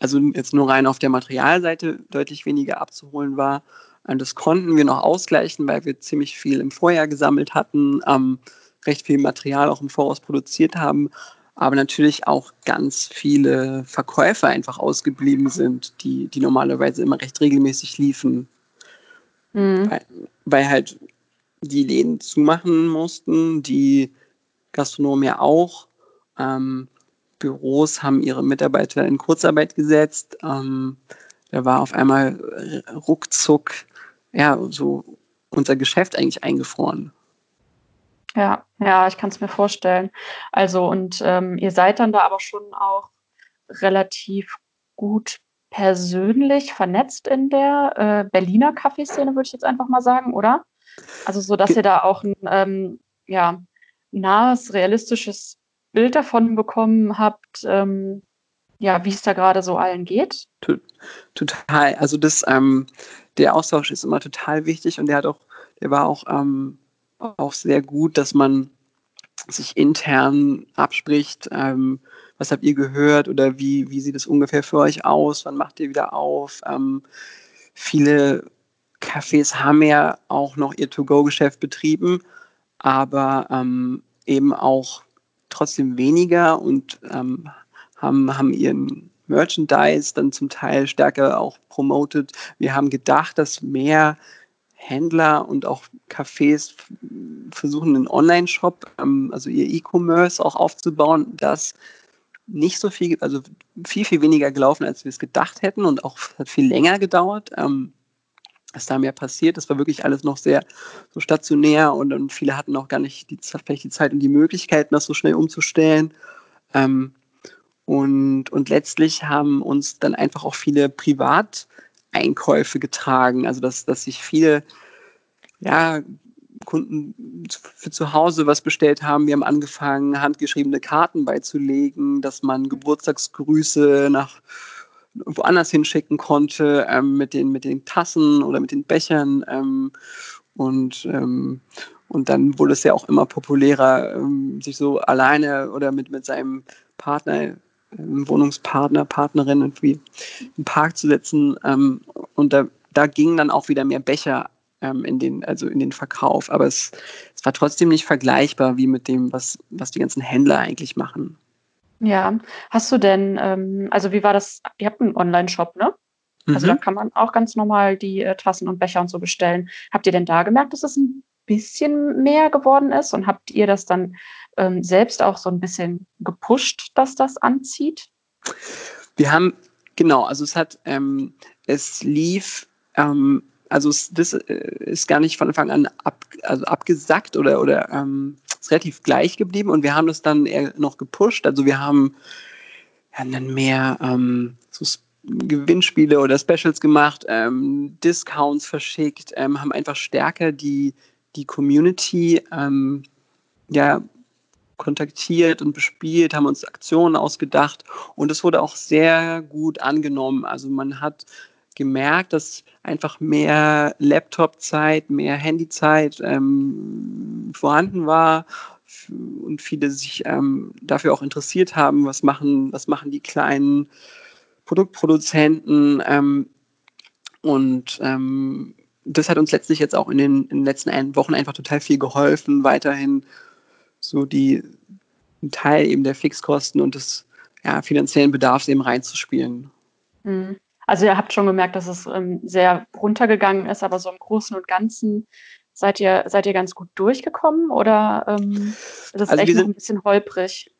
[0.00, 3.62] also jetzt nur rein auf der Materialseite deutlich weniger abzuholen war.
[4.08, 8.38] Und das konnten wir noch ausgleichen, weil wir ziemlich viel im Vorjahr gesammelt hatten, ähm,
[8.86, 11.10] recht viel Material auch im Voraus produziert haben,
[11.56, 17.98] aber natürlich auch ganz viele Verkäufe einfach ausgeblieben sind, die, die normalerweise immer recht regelmäßig
[17.98, 18.48] liefen.
[19.52, 19.90] Mhm.
[19.90, 20.06] Weil,
[20.46, 20.98] weil halt
[21.60, 24.10] die Läden zumachen mussten, die
[24.72, 25.86] Gastronomen ja auch.
[26.38, 26.88] Ähm,
[27.40, 30.38] Büros haben ihre Mitarbeiter in Kurzarbeit gesetzt.
[30.42, 30.96] Ähm,
[31.50, 32.38] da war auf einmal
[33.06, 33.72] ruckzuck
[34.38, 35.18] ja so
[35.50, 37.12] unser Geschäft eigentlich eingefroren.
[38.36, 40.10] Ja, ja, ich kann es mir vorstellen.
[40.52, 43.10] Also, und ähm, ihr seid dann da aber schon auch
[43.68, 44.56] relativ
[44.96, 45.38] gut
[45.70, 50.64] persönlich vernetzt in der äh, Berliner Kaffeeszene, würde ich jetzt einfach mal sagen, oder?
[51.24, 53.60] Also, so dass ihr da auch ein ähm, ja,
[54.12, 55.58] nahes, realistisches
[55.92, 58.22] Bild davon bekommen habt, ähm,
[58.78, 60.44] ja, wie es da gerade so allen geht.
[61.34, 61.94] Total.
[61.96, 62.86] Also das, ähm,
[63.38, 65.40] der Austausch ist immer total wichtig und der hat auch,
[65.80, 66.78] der war auch ähm,
[67.18, 68.70] auch sehr gut, dass man
[69.48, 72.00] sich intern abspricht, ähm,
[72.38, 75.80] was habt ihr gehört oder wie, wie sieht es ungefähr für euch aus, wann macht
[75.80, 76.60] ihr wieder auf.
[76.66, 77.02] Ähm,
[77.74, 78.44] viele
[79.00, 82.20] Cafés haben ja auch noch ihr To-Go-Geschäft betrieben,
[82.78, 85.02] aber ähm, eben auch
[85.48, 87.48] trotzdem weniger und ähm,
[87.96, 92.32] haben, haben ihren Merchandise dann zum Teil stärker auch promoted.
[92.58, 94.16] Wir haben gedacht, dass mehr
[94.74, 96.74] Händler und auch Cafés
[97.50, 101.74] versuchen, einen Online-Shop, ähm, also ihr E-Commerce auch aufzubauen, das
[102.46, 103.42] nicht so viel, also
[103.86, 107.50] viel, viel weniger gelaufen, als wir es gedacht hätten und auch hat viel länger gedauert.
[107.56, 107.92] Ähm,
[108.74, 109.56] was da mehr passiert.
[109.56, 110.62] Das war wirklich alles noch sehr
[111.10, 114.28] so stationär und, und viele hatten auch gar nicht die, vielleicht die Zeit und die
[114.28, 116.12] Möglichkeiten, das so schnell umzustellen.
[116.74, 117.14] Ähm,
[117.88, 121.66] und, und letztlich haben uns dann einfach auch viele privat
[122.12, 123.46] Einkäufe getragen.
[123.46, 124.62] Also dass, dass sich viele
[125.60, 126.02] ja,
[126.66, 127.14] Kunden
[127.48, 129.26] für zu Hause was bestellt haben.
[129.26, 134.42] Wir haben angefangen, handgeschriebene Karten beizulegen, dass man Geburtstagsgrüße nach
[135.14, 139.46] woanders hinschicken konnte ähm, mit, den, mit den Tassen oder mit den Bechern.
[139.48, 139.92] Ähm,
[140.56, 141.62] und, ähm,
[142.08, 146.26] und dann wurde es ja auch immer populärer, ähm, sich so alleine oder mit, mit
[146.26, 146.64] seinem
[146.98, 147.56] Partner
[147.96, 150.00] Wohnungspartner, Partnerin irgendwie
[150.56, 151.56] im Park zu setzen.
[151.64, 152.02] Ähm,
[152.34, 155.92] und da, da gingen dann auch wieder mehr Becher ähm, in den, also in den
[155.92, 156.50] Verkauf.
[156.50, 156.92] Aber es,
[157.34, 161.38] es war trotzdem nicht vergleichbar wie mit dem, was, was die ganzen Händler eigentlich machen.
[162.00, 162.38] Ja,
[162.70, 164.62] hast du denn, ähm, also wie war das?
[164.78, 165.94] Ihr habt einen Online-Shop, ne?
[166.46, 166.70] Also mhm.
[166.70, 169.68] da kann man auch ganz normal die äh, Tassen und Becher und so bestellen.
[169.92, 173.12] Habt ihr denn da gemerkt, dass es ein bisschen mehr geworden ist?
[173.12, 174.16] Und habt ihr das dann
[174.58, 178.08] ähm, selbst auch so ein bisschen gepusht, dass das anzieht?
[179.16, 179.54] Wir haben,
[179.96, 181.34] genau, also es hat, ähm,
[181.66, 186.64] es lief, ähm, also es, das äh, ist gar nicht von Anfang an ab, also
[186.64, 190.98] abgesackt oder, oder ähm, ist relativ gleich geblieben und wir haben das dann eher noch
[190.98, 191.46] gepusht.
[191.46, 192.14] Also wir haben,
[193.12, 194.84] haben dann mehr ähm, so
[195.24, 200.94] Gewinnspiele oder Specials gemacht, ähm, Discounts verschickt, ähm, haben einfach stärker die,
[201.36, 203.02] die Community ähm,
[203.68, 204.02] ja,
[204.78, 210.44] kontaktiert und bespielt, haben uns Aktionen ausgedacht und es wurde auch sehr gut angenommen.
[210.44, 211.26] Also man hat
[211.74, 218.46] gemerkt, dass einfach mehr Laptop-Zeit, mehr Handyzeit ähm, vorhanden war
[219.42, 223.88] und viele sich ähm, dafür auch interessiert haben, was machen, was machen die kleinen
[224.64, 226.48] Produktproduzenten ähm,
[227.42, 231.52] und ähm, das hat uns letztlich jetzt auch in den, in den letzten Wochen einfach
[231.52, 233.24] total viel geholfen, weiterhin
[234.08, 234.62] so die
[235.42, 237.26] einen Teil eben der Fixkosten und des
[237.64, 239.70] ja, finanziellen Bedarfs eben reinzuspielen.
[240.24, 240.56] Mhm.
[240.86, 244.56] Also ihr habt schon gemerkt, dass es ähm, sehr runtergegangen ist, aber so im Großen
[244.56, 245.26] und Ganzen
[245.74, 249.68] seid ihr, seid ihr ganz gut durchgekommen oder ähm, ist das also echt sind, noch
[249.68, 250.70] ein bisschen holprig?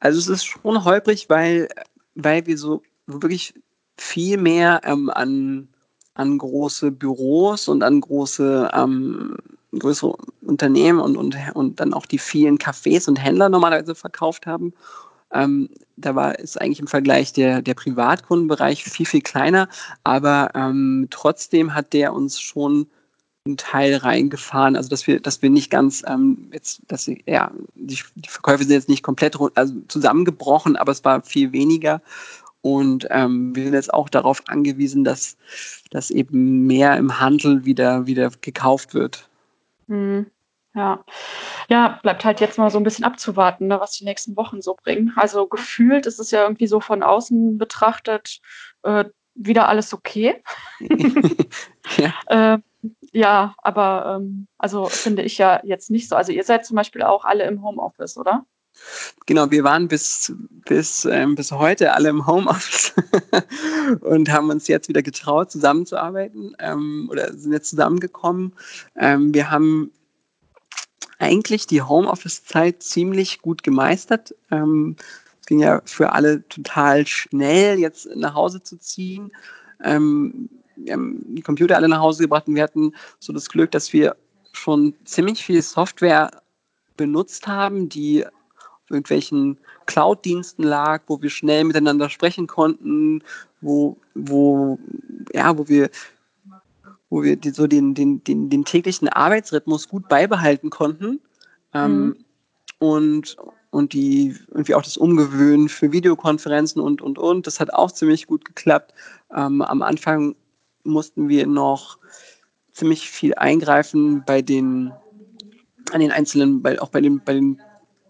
[0.00, 1.68] Also es ist schon holprig, weil,
[2.14, 3.54] weil wir so wirklich
[3.96, 5.68] viel mehr ähm, an,
[6.12, 9.36] an große Büros und an große ähm,
[9.78, 14.72] größere Unternehmen und, und, und dann auch die vielen Cafés und Händler normalerweise verkauft haben.
[15.32, 19.68] Ähm, da war ist eigentlich im Vergleich der, der Privatkundenbereich viel, viel kleiner,
[20.04, 22.86] aber ähm, trotzdem hat der uns schon
[23.46, 27.98] einen Teil reingefahren, also dass wir, dass wir nicht ganz ähm, jetzt, dass ja, die,
[28.14, 32.00] die Verkäufe sind jetzt nicht komplett also zusammengebrochen, aber es war viel weniger.
[32.62, 35.36] Und ähm, wir sind jetzt auch darauf angewiesen, dass,
[35.90, 39.28] dass eben mehr im Handel wieder, wieder gekauft wird.
[39.86, 40.30] Mhm.
[40.74, 41.04] Ja.
[41.68, 44.74] Ja, bleibt halt jetzt mal so ein bisschen abzuwarten, ne, was die nächsten Wochen so
[44.74, 45.12] bringen.
[45.16, 48.40] Also gefühlt ist es ja irgendwie so von außen betrachtet
[48.82, 49.04] äh,
[49.34, 50.42] wieder alles okay.
[51.96, 52.14] ja.
[52.56, 52.58] äh,
[53.12, 56.16] ja, aber ähm, also finde ich ja jetzt nicht so.
[56.16, 58.44] Also ihr seid zum Beispiel auch alle im Homeoffice, oder?
[59.26, 60.32] Genau, wir waren bis,
[60.66, 62.92] bis, ähm, bis heute alle im Homeoffice
[64.00, 68.52] und haben uns jetzt wieder getraut, zusammenzuarbeiten ähm, oder sind jetzt zusammengekommen.
[68.96, 69.90] Ähm, wir haben
[71.18, 74.34] eigentlich die Homeoffice-Zeit ziemlich gut gemeistert.
[74.50, 74.96] Ähm,
[75.40, 79.32] es ging ja für alle total schnell, jetzt nach Hause zu ziehen.
[79.82, 83.70] Ähm, wir haben die Computer alle nach Hause gebracht und wir hatten so das Glück,
[83.70, 84.16] dass wir
[84.52, 86.30] schon ziemlich viel Software
[86.96, 88.24] benutzt haben, die
[88.90, 93.22] irgendwelchen Cloud-Diensten lag, wo wir schnell miteinander sprechen konnten,
[93.60, 94.78] wo, wo,
[95.32, 95.90] ja, wo wir,
[97.10, 101.20] wo wir die, so den, den, den, den täglichen Arbeitsrhythmus gut beibehalten konnten.
[101.72, 102.16] Ähm, mhm.
[102.78, 103.36] und,
[103.70, 107.46] und die irgendwie auch das Umgewöhnen für Videokonferenzen und und und.
[107.46, 108.94] Das hat auch ziemlich gut geklappt.
[109.34, 110.36] Ähm, am Anfang
[110.84, 111.98] mussten wir noch
[112.72, 114.92] ziemlich viel eingreifen bei den
[115.92, 117.60] an den einzelnen, bei, auch bei den, bei den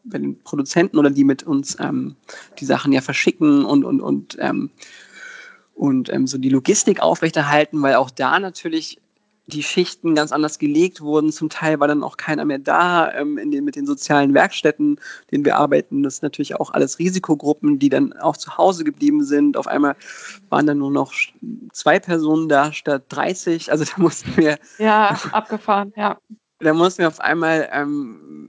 [0.05, 2.17] bei den Produzenten oder die mit uns ähm,
[2.59, 4.71] die Sachen ja verschicken und, und, und, ähm,
[5.75, 9.01] und ähm, so die Logistik aufrechterhalten, weil auch da natürlich
[9.47, 11.31] die Schichten ganz anders gelegt wurden.
[11.31, 14.99] Zum Teil war dann auch keiner mehr da ähm, in den, mit den sozialen Werkstätten,
[15.31, 16.03] denen wir arbeiten.
[16.03, 19.57] Das sind natürlich auch alles Risikogruppen, die dann auch zu Hause geblieben sind.
[19.57, 19.97] Auf einmal
[20.49, 21.13] waren dann nur noch
[21.73, 23.71] zwei Personen da statt 30.
[23.71, 24.59] Also da mussten wir.
[24.79, 26.19] Ja, abgefahren, ja.
[26.61, 28.44] Da mussten wir auf einmal ähm,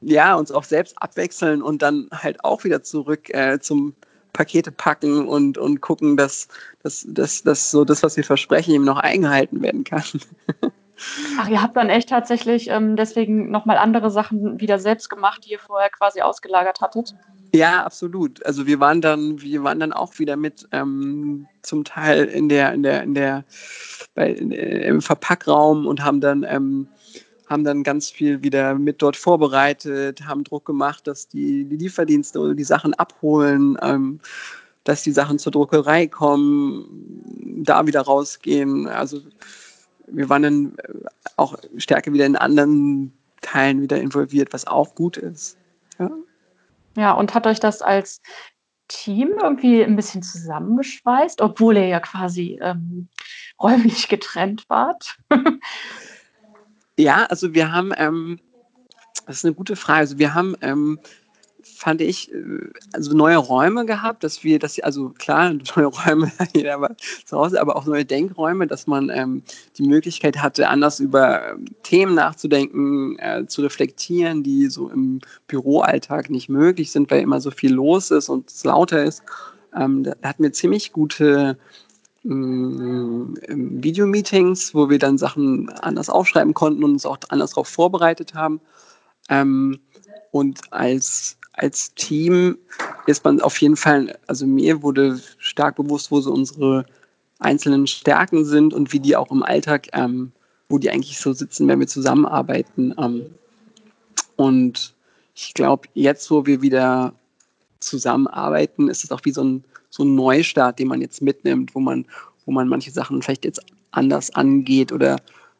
[0.00, 3.94] ja, uns auch selbst abwechseln und dann halt auch wieder zurück äh, zum
[4.32, 6.48] Pakete packen und, und gucken, dass,
[6.82, 10.04] dass, dass, dass so das, was wir versprechen, eben noch eingehalten werden kann.
[11.38, 15.52] Ach, ihr habt dann echt tatsächlich ähm, deswegen nochmal andere Sachen wieder selbst gemacht, die
[15.52, 17.14] ihr vorher quasi ausgelagert hattet?
[17.54, 18.44] Ja, absolut.
[18.44, 22.72] Also wir waren dann, wir waren dann auch wieder mit ähm, zum Teil in der,
[22.72, 23.44] in der, in der,
[24.14, 26.88] bei, in, im Verpackraum und haben dann ähm,
[27.46, 32.54] haben dann ganz viel wieder mit dort vorbereitet, haben Druck gemacht, dass die, die Lieferdienste
[32.54, 34.20] die Sachen abholen, ähm,
[34.84, 38.88] dass die Sachen zur Druckerei kommen, da wieder rausgehen.
[38.88, 39.20] Also
[40.06, 45.16] wir waren dann äh, auch stärker wieder in anderen Teilen wieder involviert, was auch gut
[45.16, 45.56] ist.
[45.98, 46.10] Ja,
[46.96, 48.20] ja und hat euch das als
[48.88, 53.08] Team irgendwie ein bisschen zusammengeschweißt, obwohl ihr ja quasi ähm,
[53.60, 55.16] räumlich getrennt wart?
[56.98, 58.40] Ja, also wir haben, ähm,
[59.26, 60.00] das ist eine gute Frage.
[60.00, 60.98] Also wir haben, ähm,
[61.62, 66.80] fand ich, äh, also neue Räume gehabt, dass wir, dass also klar, neue Räume, jeder
[66.80, 69.42] war zu Hause, aber auch neue Denkräume, dass man ähm,
[69.76, 76.30] die Möglichkeit hatte, anders über ähm, Themen nachzudenken, äh, zu reflektieren, die so im Büroalltag
[76.30, 79.22] nicht möglich sind, weil immer so viel los ist und es lauter ist.
[79.76, 81.58] Ähm, da hatten wir ziemlich gute
[82.28, 88.60] Videomeetings, wo wir dann Sachen anders aufschreiben konnten und uns auch anders darauf vorbereitet haben.
[89.28, 89.78] Ähm,
[90.32, 92.58] und als, als Team
[93.06, 96.84] ist man auf jeden Fall, also mir wurde stark bewusst, wo so unsere
[97.38, 100.32] einzelnen Stärken sind und wie die auch im Alltag, ähm,
[100.68, 102.94] wo die eigentlich so sitzen, wenn wir zusammenarbeiten.
[102.98, 103.26] Ähm,
[104.36, 104.94] und
[105.34, 107.14] ich glaube, jetzt, wo wir wieder
[107.86, 109.64] zusammenarbeiten, ist es auch wie so ein
[109.96, 112.06] so ein Neustart, den man jetzt mitnimmt, wo man,
[112.44, 113.60] wo man manche Sachen vielleicht jetzt
[113.90, 115.16] anders angeht oder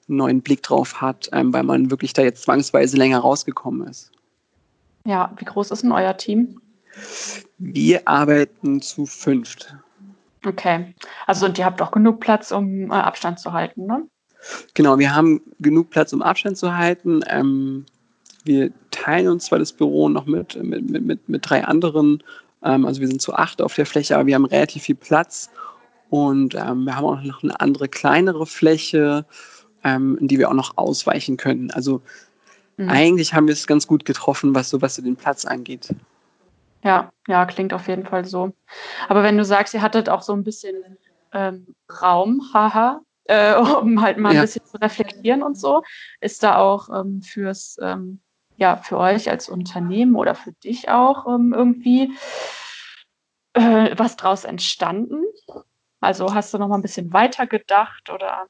[0.08, 4.12] einen neuen Blick drauf hat, ähm, weil man wirklich da jetzt zwangsweise länger rausgekommen ist.
[5.04, 6.60] Ja, wie groß ist denn euer Team?
[7.58, 9.74] Wir arbeiten zu fünft.
[10.44, 10.94] Okay.
[11.26, 14.06] Also und ihr habt auch genug Platz, um äh, Abstand zu halten, ne?
[14.74, 17.20] Genau, wir haben genug Platz, um Abstand zu halten.
[17.26, 17.84] Ähm,
[18.44, 22.22] wir teilen uns zwar das Büro noch mit, mit, mit, mit drei anderen
[22.66, 25.50] ähm, also wir sind zu acht auf der Fläche, aber wir haben relativ viel Platz
[26.10, 29.24] und ähm, wir haben auch noch eine andere kleinere Fläche,
[29.84, 31.70] ähm, in die wir auch noch ausweichen können.
[31.70, 32.02] Also
[32.76, 32.88] mhm.
[32.88, 35.94] eigentlich haben wir es ganz gut getroffen, was so, was so den Platz angeht.
[36.82, 38.52] Ja, ja, klingt auf jeden Fall so.
[39.08, 40.76] Aber wenn du sagst, ihr hattet auch so ein bisschen
[41.32, 44.42] ähm, Raum, haha, äh, um halt mal ein ja.
[44.42, 45.82] bisschen zu reflektieren und so,
[46.20, 48.20] ist da auch ähm, fürs ähm,
[48.56, 52.12] ja für euch als Unternehmen oder für dich auch ähm, irgendwie
[53.54, 55.22] äh, was draus entstanden?
[56.00, 58.46] Also hast du noch mal ein bisschen weiter gedacht oder?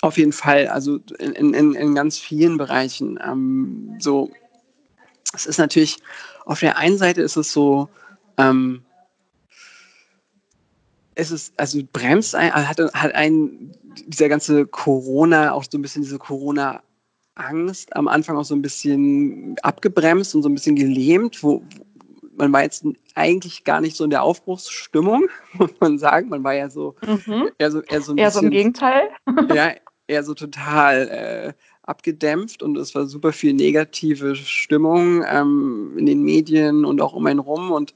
[0.00, 3.18] Auf jeden Fall, also in, in, in ganz vielen Bereichen.
[3.22, 4.30] Ähm, so,
[5.34, 5.98] es ist natürlich,
[6.46, 7.88] auf der einen Seite ist es so,
[8.38, 8.82] ähm,
[11.14, 13.76] es ist, also bremst ein, hat, hat ein,
[14.06, 16.82] dieser ganze Corona, auch so ein bisschen diese Corona-
[17.40, 21.62] Angst am Anfang auch so ein bisschen abgebremst und so ein bisschen gelähmt, wo
[22.36, 22.84] man war jetzt
[23.14, 26.30] eigentlich gar nicht so in der Aufbruchsstimmung, muss man sagen.
[26.30, 27.50] Man war ja so mhm.
[27.58, 29.10] eher so, eher so, ein eher bisschen, so im Gegenteil.
[29.54, 29.72] ja,
[30.06, 36.22] eher so total äh, abgedämpft und es war super viel negative Stimmung ähm, in den
[36.22, 37.94] Medien und auch um einen rum und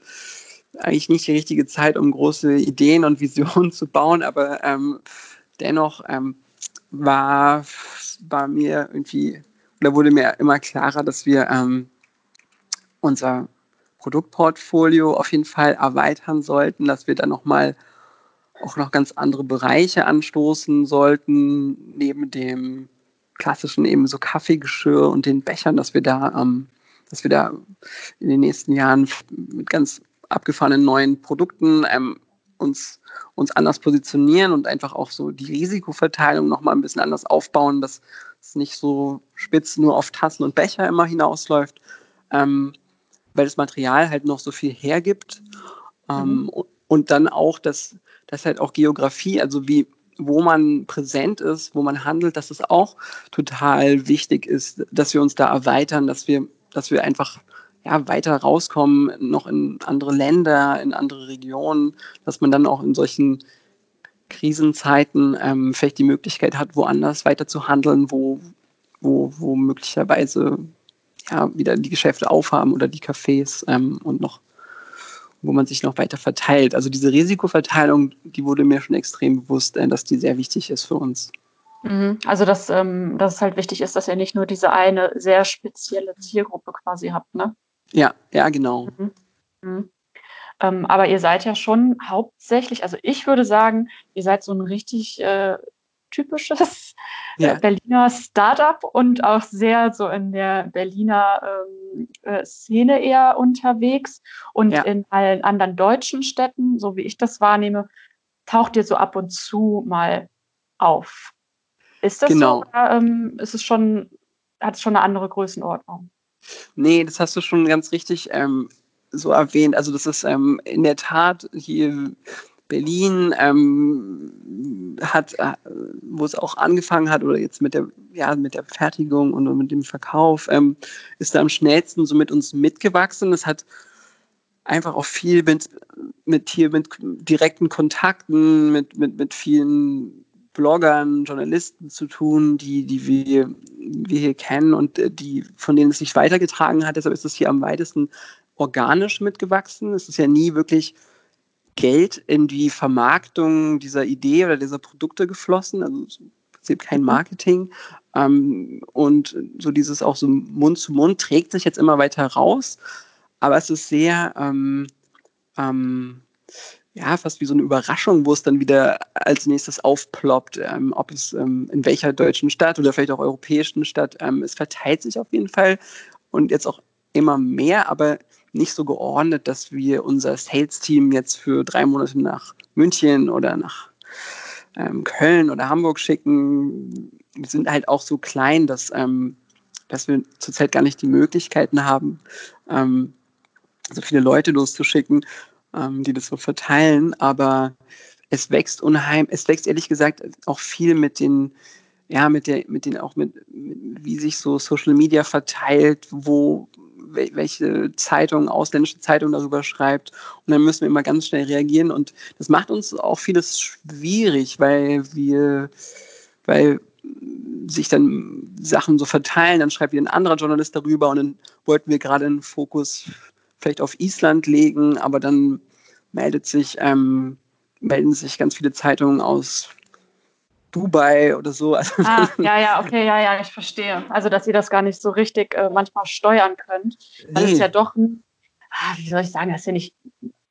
[0.79, 4.99] eigentlich nicht die richtige Zeit, um große Ideen und Visionen zu bauen, aber ähm,
[5.59, 6.35] dennoch ähm,
[6.91, 7.65] war,
[8.29, 9.41] war mir irgendwie,
[9.81, 11.89] oder wurde mir immer klarer, dass wir ähm,
[12.99, 13.47] unser
[13.99, 17.75] Produktportfolio auf jeden Fall erweitern sollten, dass wir dann nochmal
[18.61, 22.89] auch noch ganz andere Bereiche anstoßen sollten, neben dem
[23.37, 26.67] klassischen eben so Kaffeegeschirr und den Bechern, dass wir da, ähm,
[27.09, 27.51] dass wir da
[28.19, 32.19] in den nächsten Jahren mit ganz abgefahrenen neuen Produkten ähm,
[32.57, 32.99] uns,
[33.35, 38.01] uns anders positionieren und einfach auch so die Risikoverteilung nochmal ein bisschen anders aufbauen, dass
[38.41, 41.81] es nicht so spitz nur auf Tassen und Becher immer hinausläuft,
[42.31, 42.73] ähm,
[43.33, 45.41] weil das Material halt noch so viel hergibt.
[46.09, 46.51] Ähm, mhm.
[46.87, 47.95] Und dann auch, dass,
[48.27, 49.87] dass halt auch Geografie, also wie,
[50.17, 52.95] wo man präsent ist, wo man handelt, dass es auch
[53.31, 57.39] total wichtig ist, dass wir uns da erweitern, dass wir, dass wir einfach
[57.85, 62.95] ja, weiter rauskommen, noch in andere Länder, in andere Regionen, dass man dann auch in
[62.95, 63.43] solchen
[64.29, 68.39] Krisenzeiten ähm, vielleicht die Möglichkeit hat, woanders weiter zu handeln, wo,
[69.01, 70.57] wo, wo möglicherweise
[71.29, 74.41] ja, wieder die Geschäfte aufhaben oder die Cafés ähm, und noch,
[75.43, 76.73] wo man sich noch weiter verteilt.
[76.73, 80.85] Also diese Risikoverteilung, die wurde mir schon extrem bewusst, äh, dass die sehr wichtig ist
[80.85, 81.31] für uns.
[81.83, 82.17] Mhm.
[82.25, 85.45] Also dass, ähm, dass es halt wichtig ist, dass ihr nicht nur diese eine sehr
[85.45, 87.55] spezielle Zielgruppe quasi habt, ne?
[87.93, 88.87] Ja, ja, genau.
[88.97, 89.11] Mhm.
[89.61, 89.89] Mhm.
[90.61, 94.61] Ähm, aber ihr seid ja schon hauptsächlich, also ich würde sagen, ihr seid so ein
[94.61, 95.57] richtig äh,
[96.11, 96.95] typisches
[97.37, 97.53] äh, ja.
[97.55, 104.21] Berliner Startup und auch sehr so in der Berliner ähm, äh, Szene eher unterwegs.
[104.53, 104.83] Und ja.
[104.83, 107.89] in allen anderen deutschen Städten, so wie ich das wahrnehme,
[108.45, 110.29] taucht ihr so ab und zu mal
[110.77, 111.31] auf.
[112.01, 112.61] Ist das genau.
[112.61, 112.69] so?
[112.69, 114.09] Oder, ähm, ist es schon,
[114.61, 116.09] hat es schon eine andere Größenordnung?
[116.75, 118.69] Nee, das hast du schon ganz richtig ähm,
[119.11, 119.75] so erwähnt.
[119.75, 122.11] Also das ist ähm, in der Tat hier
[122.67, 125.53] Berlin ähm, hat, äh,
[126.01, 129.71] wo es auch angefangen hat oder jetzt mit der, ja, mit der Fertigung und mit
[129.71, 130.75] dem Verkauf, ähm,
[131.19, 133.33] ist da am schnellsten so mit uns mitgewachsen.
[133.33, 133.65] Es hat
[134.63, 135.69] einfach auch viel mit,
[136.25, 140.25] mit hier mit direkten Kontakten, mit, mit, mit vielen
[140.55, 145.91] Bloggern, Journalisten zu tun, die, die wir, wir hier kennen und äh, die, von denen
[145.91, 146.95] es sich weitergetragen hat.
[146.95, 148.09] Deshalb ist es hier am weitesten
[148.55, 149.93] organisch mitgewachsen.
[149.93, 150.95] Es ist ja nie wirklich
[151.75, 155.83] Geld in die Vermarktung dieser Idee oder dieser Produkte geflossen.
[155.83, 156.05] Also
[156.61, 157.05] es gibt kein mhm.
[157.05, 157.71] Marketing.
[158.15, 162.77] Ähm, und so dieses auch so Mund zu Mund trägt sich jetzt immer weiter raus.
[163.41, 164.87] Aber es ist sehr, ähm,
[165.57, 166.21] ähm,
[166.95, 171.11] ja, fast wie so eine Überraschung, wo es dann wieder als nächstes aufploppt, ähm, ob
[171.11, 175.19] es ähm, in welcher deutschen Stadt oder vielleicht auch europäischen Stadt, ähm, es verteilt sich
[175.19, 175.77] auf jeden Fall
[176.31, 176.81] und jetzt auch
[177.11, 178.17] immer mehr, aber
[178.53, 183.89] nicht so geordnet, dass wir unser Sales-Team jetzt für drei Monate nach München oder nach
[184.77, 187.11] ähm, Köln oder Hamburg schicken.
[187.35, 189.35] Wir sind halt auch so klein, dass, ähm,
[189.89, 192.21] dass wir zurzeit gar nicht die Möglichkeiten haben,
[192.69, 193.13] ähm,
[193.91, 195.25] so viele Leute loszuschicken
[195.75, 197.13] ähm, die das so verteilen.
[197.19, 197.73] Aber
[198.29, 201.51] es wächst unheim, es wächst ehrlich gesagt auch viel mit den,
[202.07, 206.67] ja, mit der, mit den auch mit, mit wie sich so Social Media verteilt, wo
[207.15, 210.11] welche Zeitung, ausländische Zeitung darüber schreibt.
[210.45, 211.91] Und dann müssen wir immer ganz schnell reagieren.
[211.91, 215.69] Und das macht uns auch vieles schwierig, weil wir,
[216.45, 216.79] weil
[217.67, 221.89] sich dann Sachen so verteilen, dann schreibt wieder ein anderer Journalist darüber und dann wollten
[221.91, 223.09] wir gerade einen Fokus
[223.65, 225.59] vielleicht auf Island legen, aber dann
[226.11, 227.39] meldet sich, ähm,
[227.79, 229.69] melden sich ganz viele Zeitungen aus
[230.69, 231.73] Dubai oder so.
[231.73, 234.05] Also ah, ja, ja, okay, ja, ja, ich verstehe.
[234.11, 236.95] Also, dass ihr das gar nicht so richtig äh, manchmal steuern könnt.
[237.31, 237.49] Weil nee.
[237.49, 238.23] es ist ja doch ein,
[238.69, 239.95] ah, wie soll ich sagen, das ist ja nicht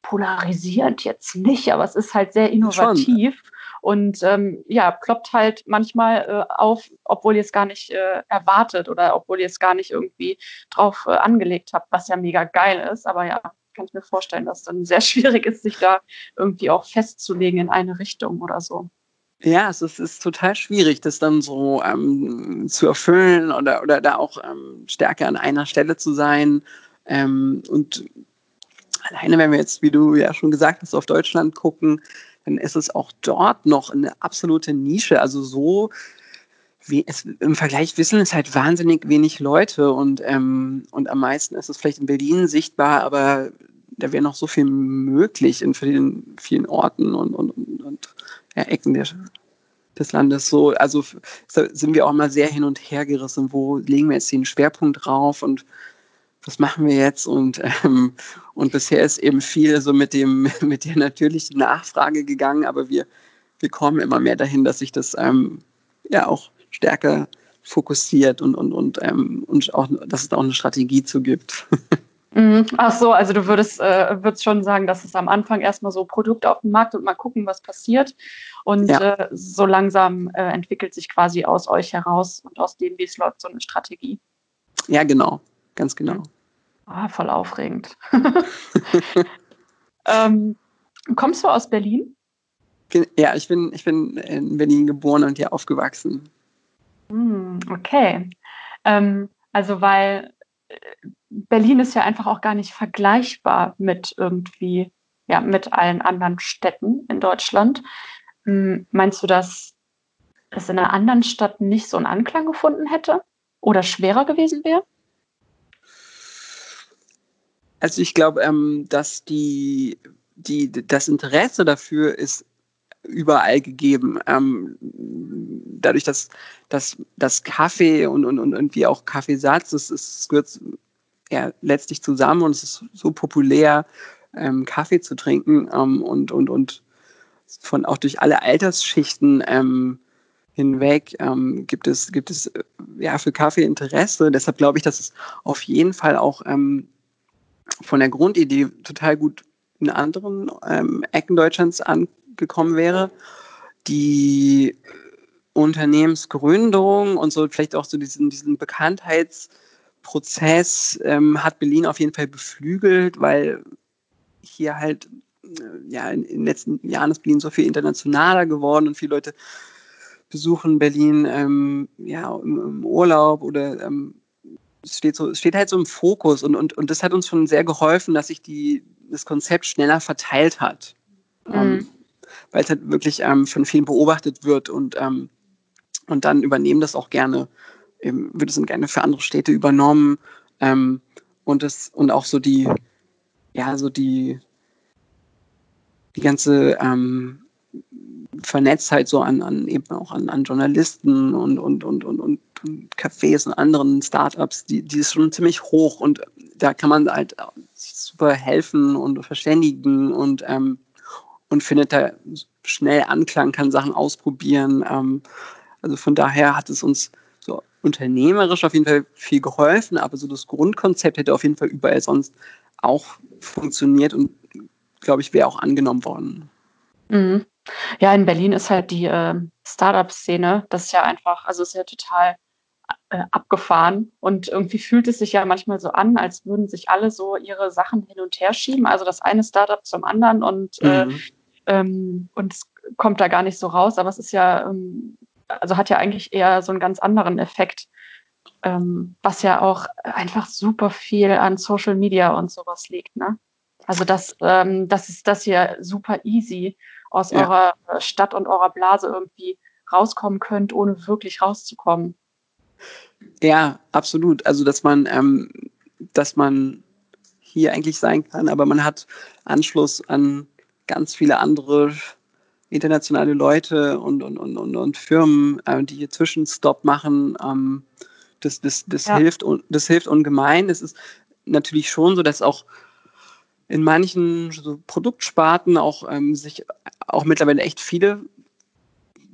[0.03, 3.37] polarisierend jetzt nicht, aber es ist halt sehr innovativ.
[3.37, 3.54] Schon.
[3.85, 8.89] Und ähm, ja, ploppt halt manchmal äh, auf, obwohl ihr es gar nicht äh, erwartet
[8.89, 10.39] oder obwohl ihr es gar nicht irgendwie
[10.71, 13.07] drauf äh, angelegt habt, was ja mega geil ist.
[13.07, 13.43] Aber ja,
[13.75, 16.01] kann ich mir vorstellen, dass es dann sehr schwierig ist, sich da
[16.39, 18.89] irgendwie auch festzulegen in eine Richtung oder so.
[19.43, 24.15] Ja, es ist, ist total schwierig, das dann so ähm, zu erfüllen oder, oder da
[24.15, 26.63] auch ähm, stärker an einer Stelle zu sein.
[27.05, 28.03] Ähm, und
[29.11, 32.01] alleine, wenn wir jetzt, wie du ja schon gesagt hast, auf Deutschland gucken,
[32.45, 35.21] dann ist es auch dort noch eine absolute Nische.
[35.21, 35.91] Also so
[37.07, 41.71] es, im Vergleich wissen es halt wahnsinnig wenig Leute und, ähm, und am meisten ist
[41.71, 43.51] es vielleicht in Berlin sichtbar, aber
[43.97, 48.15] da wäre noch so viel möglich in vielen, vielen Orten und, und, und, und
[48.57, 49.07] ja, Ecken der,
[49.99, 50.49] des Landes.
[50.49, 51.05] So, also
[51.47, 55.05] sind wir auch mal sehr hin und her gerissen, wo legen wir jetzt den Schwerpunkt
[55.05, 55.65] drauf und
[56.45, 57.27] was machen wir jetzt?
[57.27, 58.13] Und, ähm,
[58.55, 63.07] und bisher ist eben viel so mit dem, mit der natürlichen Nachfrage gegangen, aber wir,
[63.59, 65.59] wir kommen immer mehr dahin, dass sich das ähm,
[66.09, 67.29] ja auch stärker
[67.63, 71.67] fokussiert und, und, und, ähm, und auch, dass es da auch eine Strategie zu gibt.
[72.35, 72.67] Mhm.
[72.79, 76.05] Ach so, also du würdest, äh, würdest schon sagen, dass es am Anfang erstmal so
[76.05, 78.15] Produkte auf dem Markt und mal gucken, was passiert.
[78.65, 79.15] Und ja.
[79.15, 83.17] äh, so langsam äh, entwickelt sich quasi aus euch heraus und aus dem, wie es
[83.19, 84.19] läuft, so eine Strategie.
[84.89, 85.41] Ja, genau,
[85.77, 86.25] ganz genau.
[86.87, 87.97] Ah, voll aufregend.
[90.07, 90.57] ähm,
[91.17, 92.17] kommst du aus Berlin?
[93.19, 96.29] Ja, ich bin, ich bin in Berlin geboren und hier aufgewachsen.
[97.09, 98.31] Hm, okay.
[98.85, 100.33] Ähm, also weil
[100.69, 100.77] äh,
[101.31, 104.93] Berlin ist ja einfach auch gar nicht vergleichbar mit irgendwie,
[105.27, 107.83] ja, mit allen anderen Städten in Deutschland.
[108.45, 109.75] Hm, meinst du, dass
[110.51, 113.23] es in einer anderen Stadt nicht so einen Anklang gefunden hätte
[113.61, 114.85] oder schwerer gewesen wäre?
[117.81, 119.99] Also ich glaube, ähm, dass die,
[120.37, 122.45] die, das Interesse dafür ist
[123.03, 124.19] überall gegeben.
[124.27, 126.29] Ähm, dadurch, dass,
[126.69, 130.59] dass, dass Kaffee und, und, und irgendwie auch Kaffeesatz, es, gehört
[131.31, 133.87] ja letztlich zusammen und es ist so populär,
[134.37, 136.83] ähm, Kaffee zu trinken ähm, und, und, und
[137.61, 139.99] von auch durch alle Altersschichten ähm,
[140.53, 142.51] hinweg ähm, gibt es, gibt es
[142.99, 144.31] ja für Kaffee Interesse.
[144.31, 145.13] Deshalb glaube ich, dass es
[145.45, 146.89] auf jeden Fall auch ähm,
[147.95, 149.45] von der Grundidee total gut
[149.79, 153.13] in anderen ähm, Ecken Deutschlands angekommen wäre.
[153.87, 154.77] Die
[155.53, 162.27] Unternehmensgründung und so vielleicht auch so diesen, diesen Bekanntheitsprozess ähm, hat Berlin auf jeden Fall
[162.27, 163.63] beflügelt, weil
[164.43, 165.09] hier halt
[165.45, 169.15] äh, ja in, in, den letzten Jahren ist Berlin so viel internationaler geworden und viele
[169.15, 169.35] Leute
[170.31, 174.17] besuchen Berlin ähm, ja im, im, Urlaub oder ähm,
[174.87, 177.47] steht, so, es steht halt so im Fokus und, und, und das hat uns schon
[177.47, 180.95] sehr geholfen, dass sich die, das Konzept schneller verteilt hat.
[181.47, 181.55] Mhm.
[181.55, 181.89] Ähm,
[182.51, 185.29] weil es halt wirklich ähm, von vielen beobachtet wird und, ähm,
[186.07, 187.49] und dann übernehmen das auch gerne,
[188.01, 190.19] eben, wird es dann gerne für andere Städte übernommen
[190.61, 191.01] ähm,
[191.45, 192.69] und, das, und auch so die,
[193.53, 194.41] ja, so die,
[196.17, 197.44] die ganze ähm,
[198.43, 202.41] Vernetztheit so an, an eben auch an, an Journalisten und, und, und, und, und
[202.97, 206.21] Cafés und anderen Startups, die, die ist schon ziemlich hoch und
[206.57, 207.37] da kann man halt
[207.75, 210.79] super helfen und verständigen und, ähm,
[211.51, 212.13] und findet da
[212.63, 214.85] schnell Anklang, kann Sachen ausprobieren.
[214.89, 215.23] Ähm,
[215.83, 217.11] also von daher hat es uns
[217.41, 221.69] so unternehmerisch auf jeden Fall viel geholfen, aber so das Grundkonzept hätte auf jeden Fall
[221.69, 222.33] überall sonst
[222.79, 223.05] auch
[223.41, 224.31] funktioniert und
[225.01, 226.51] glaube ich, wäre auch angenommen worden.
[227.09, 227.45] Mhm.
[228.01, 229.35] Ja, in Berlin ist halt die äh,
[229.67, 232.37] Startup-Szene, das ist ja einfach, also ist ja total
[233.09, 237.11] äh, abgefahren und irgendwie fühlt es sich ja manchmal so an, als würden sich alle
[237.11, 241.07] so ihre Sachen hin und her schieben, also das eine Startup zum anderen und, äh,
[241.07, 241.11] mhm.
[241.67, 242.63] äh, ähm, und es
[242.97, 245.17] kommt da gar nicht so raus, aber es ist ja, ähm,
[245.49, 247.87] also hat ja eigentlich eher so einen ganz anderen Effekt,
[248.63, 253.39] ähm, was ja auch einfach super viel an Social Media und sowas liegt, ne?
[253.87, 256.77] Also das, ähm, das ist das hier super easy
[257.15, 257.41] aus ja.
[257.41, 259.59] eurer Stadt und eurer Blase irgendwie
[259.93, 262.15] rauskommen könnt, ohne wirklich rauszukommen.
[263.43, 264.45] Ja, absolut.
[264.47, 265.51] Also dass man, ähm,
[266.13, 266.83] dass man
[267.39, 269.07] hier eigentlich sein kann, aber man hat
[269.45, 270.47] Anschluss an
[270.87, 271.95] ganz viele andere
[272.71, 277.37] internationale Leute und, und, und, und, und Firmen, äh, die hier Zwischenstopp machen.
[277.43, 277.85] Ähm,
[278.41, 279.17] das das, das, ja.
[279.17, 280.69] hilft, das hilft ungemein.
[280.69, 280.97] Es ist
[281.45, 282.65] natürlich schon so, dass auch
[283.69, 286.65] in manchen so Produktsparten auch ähm, sich
[287.07, 288.21] auch mittlerweile echt viele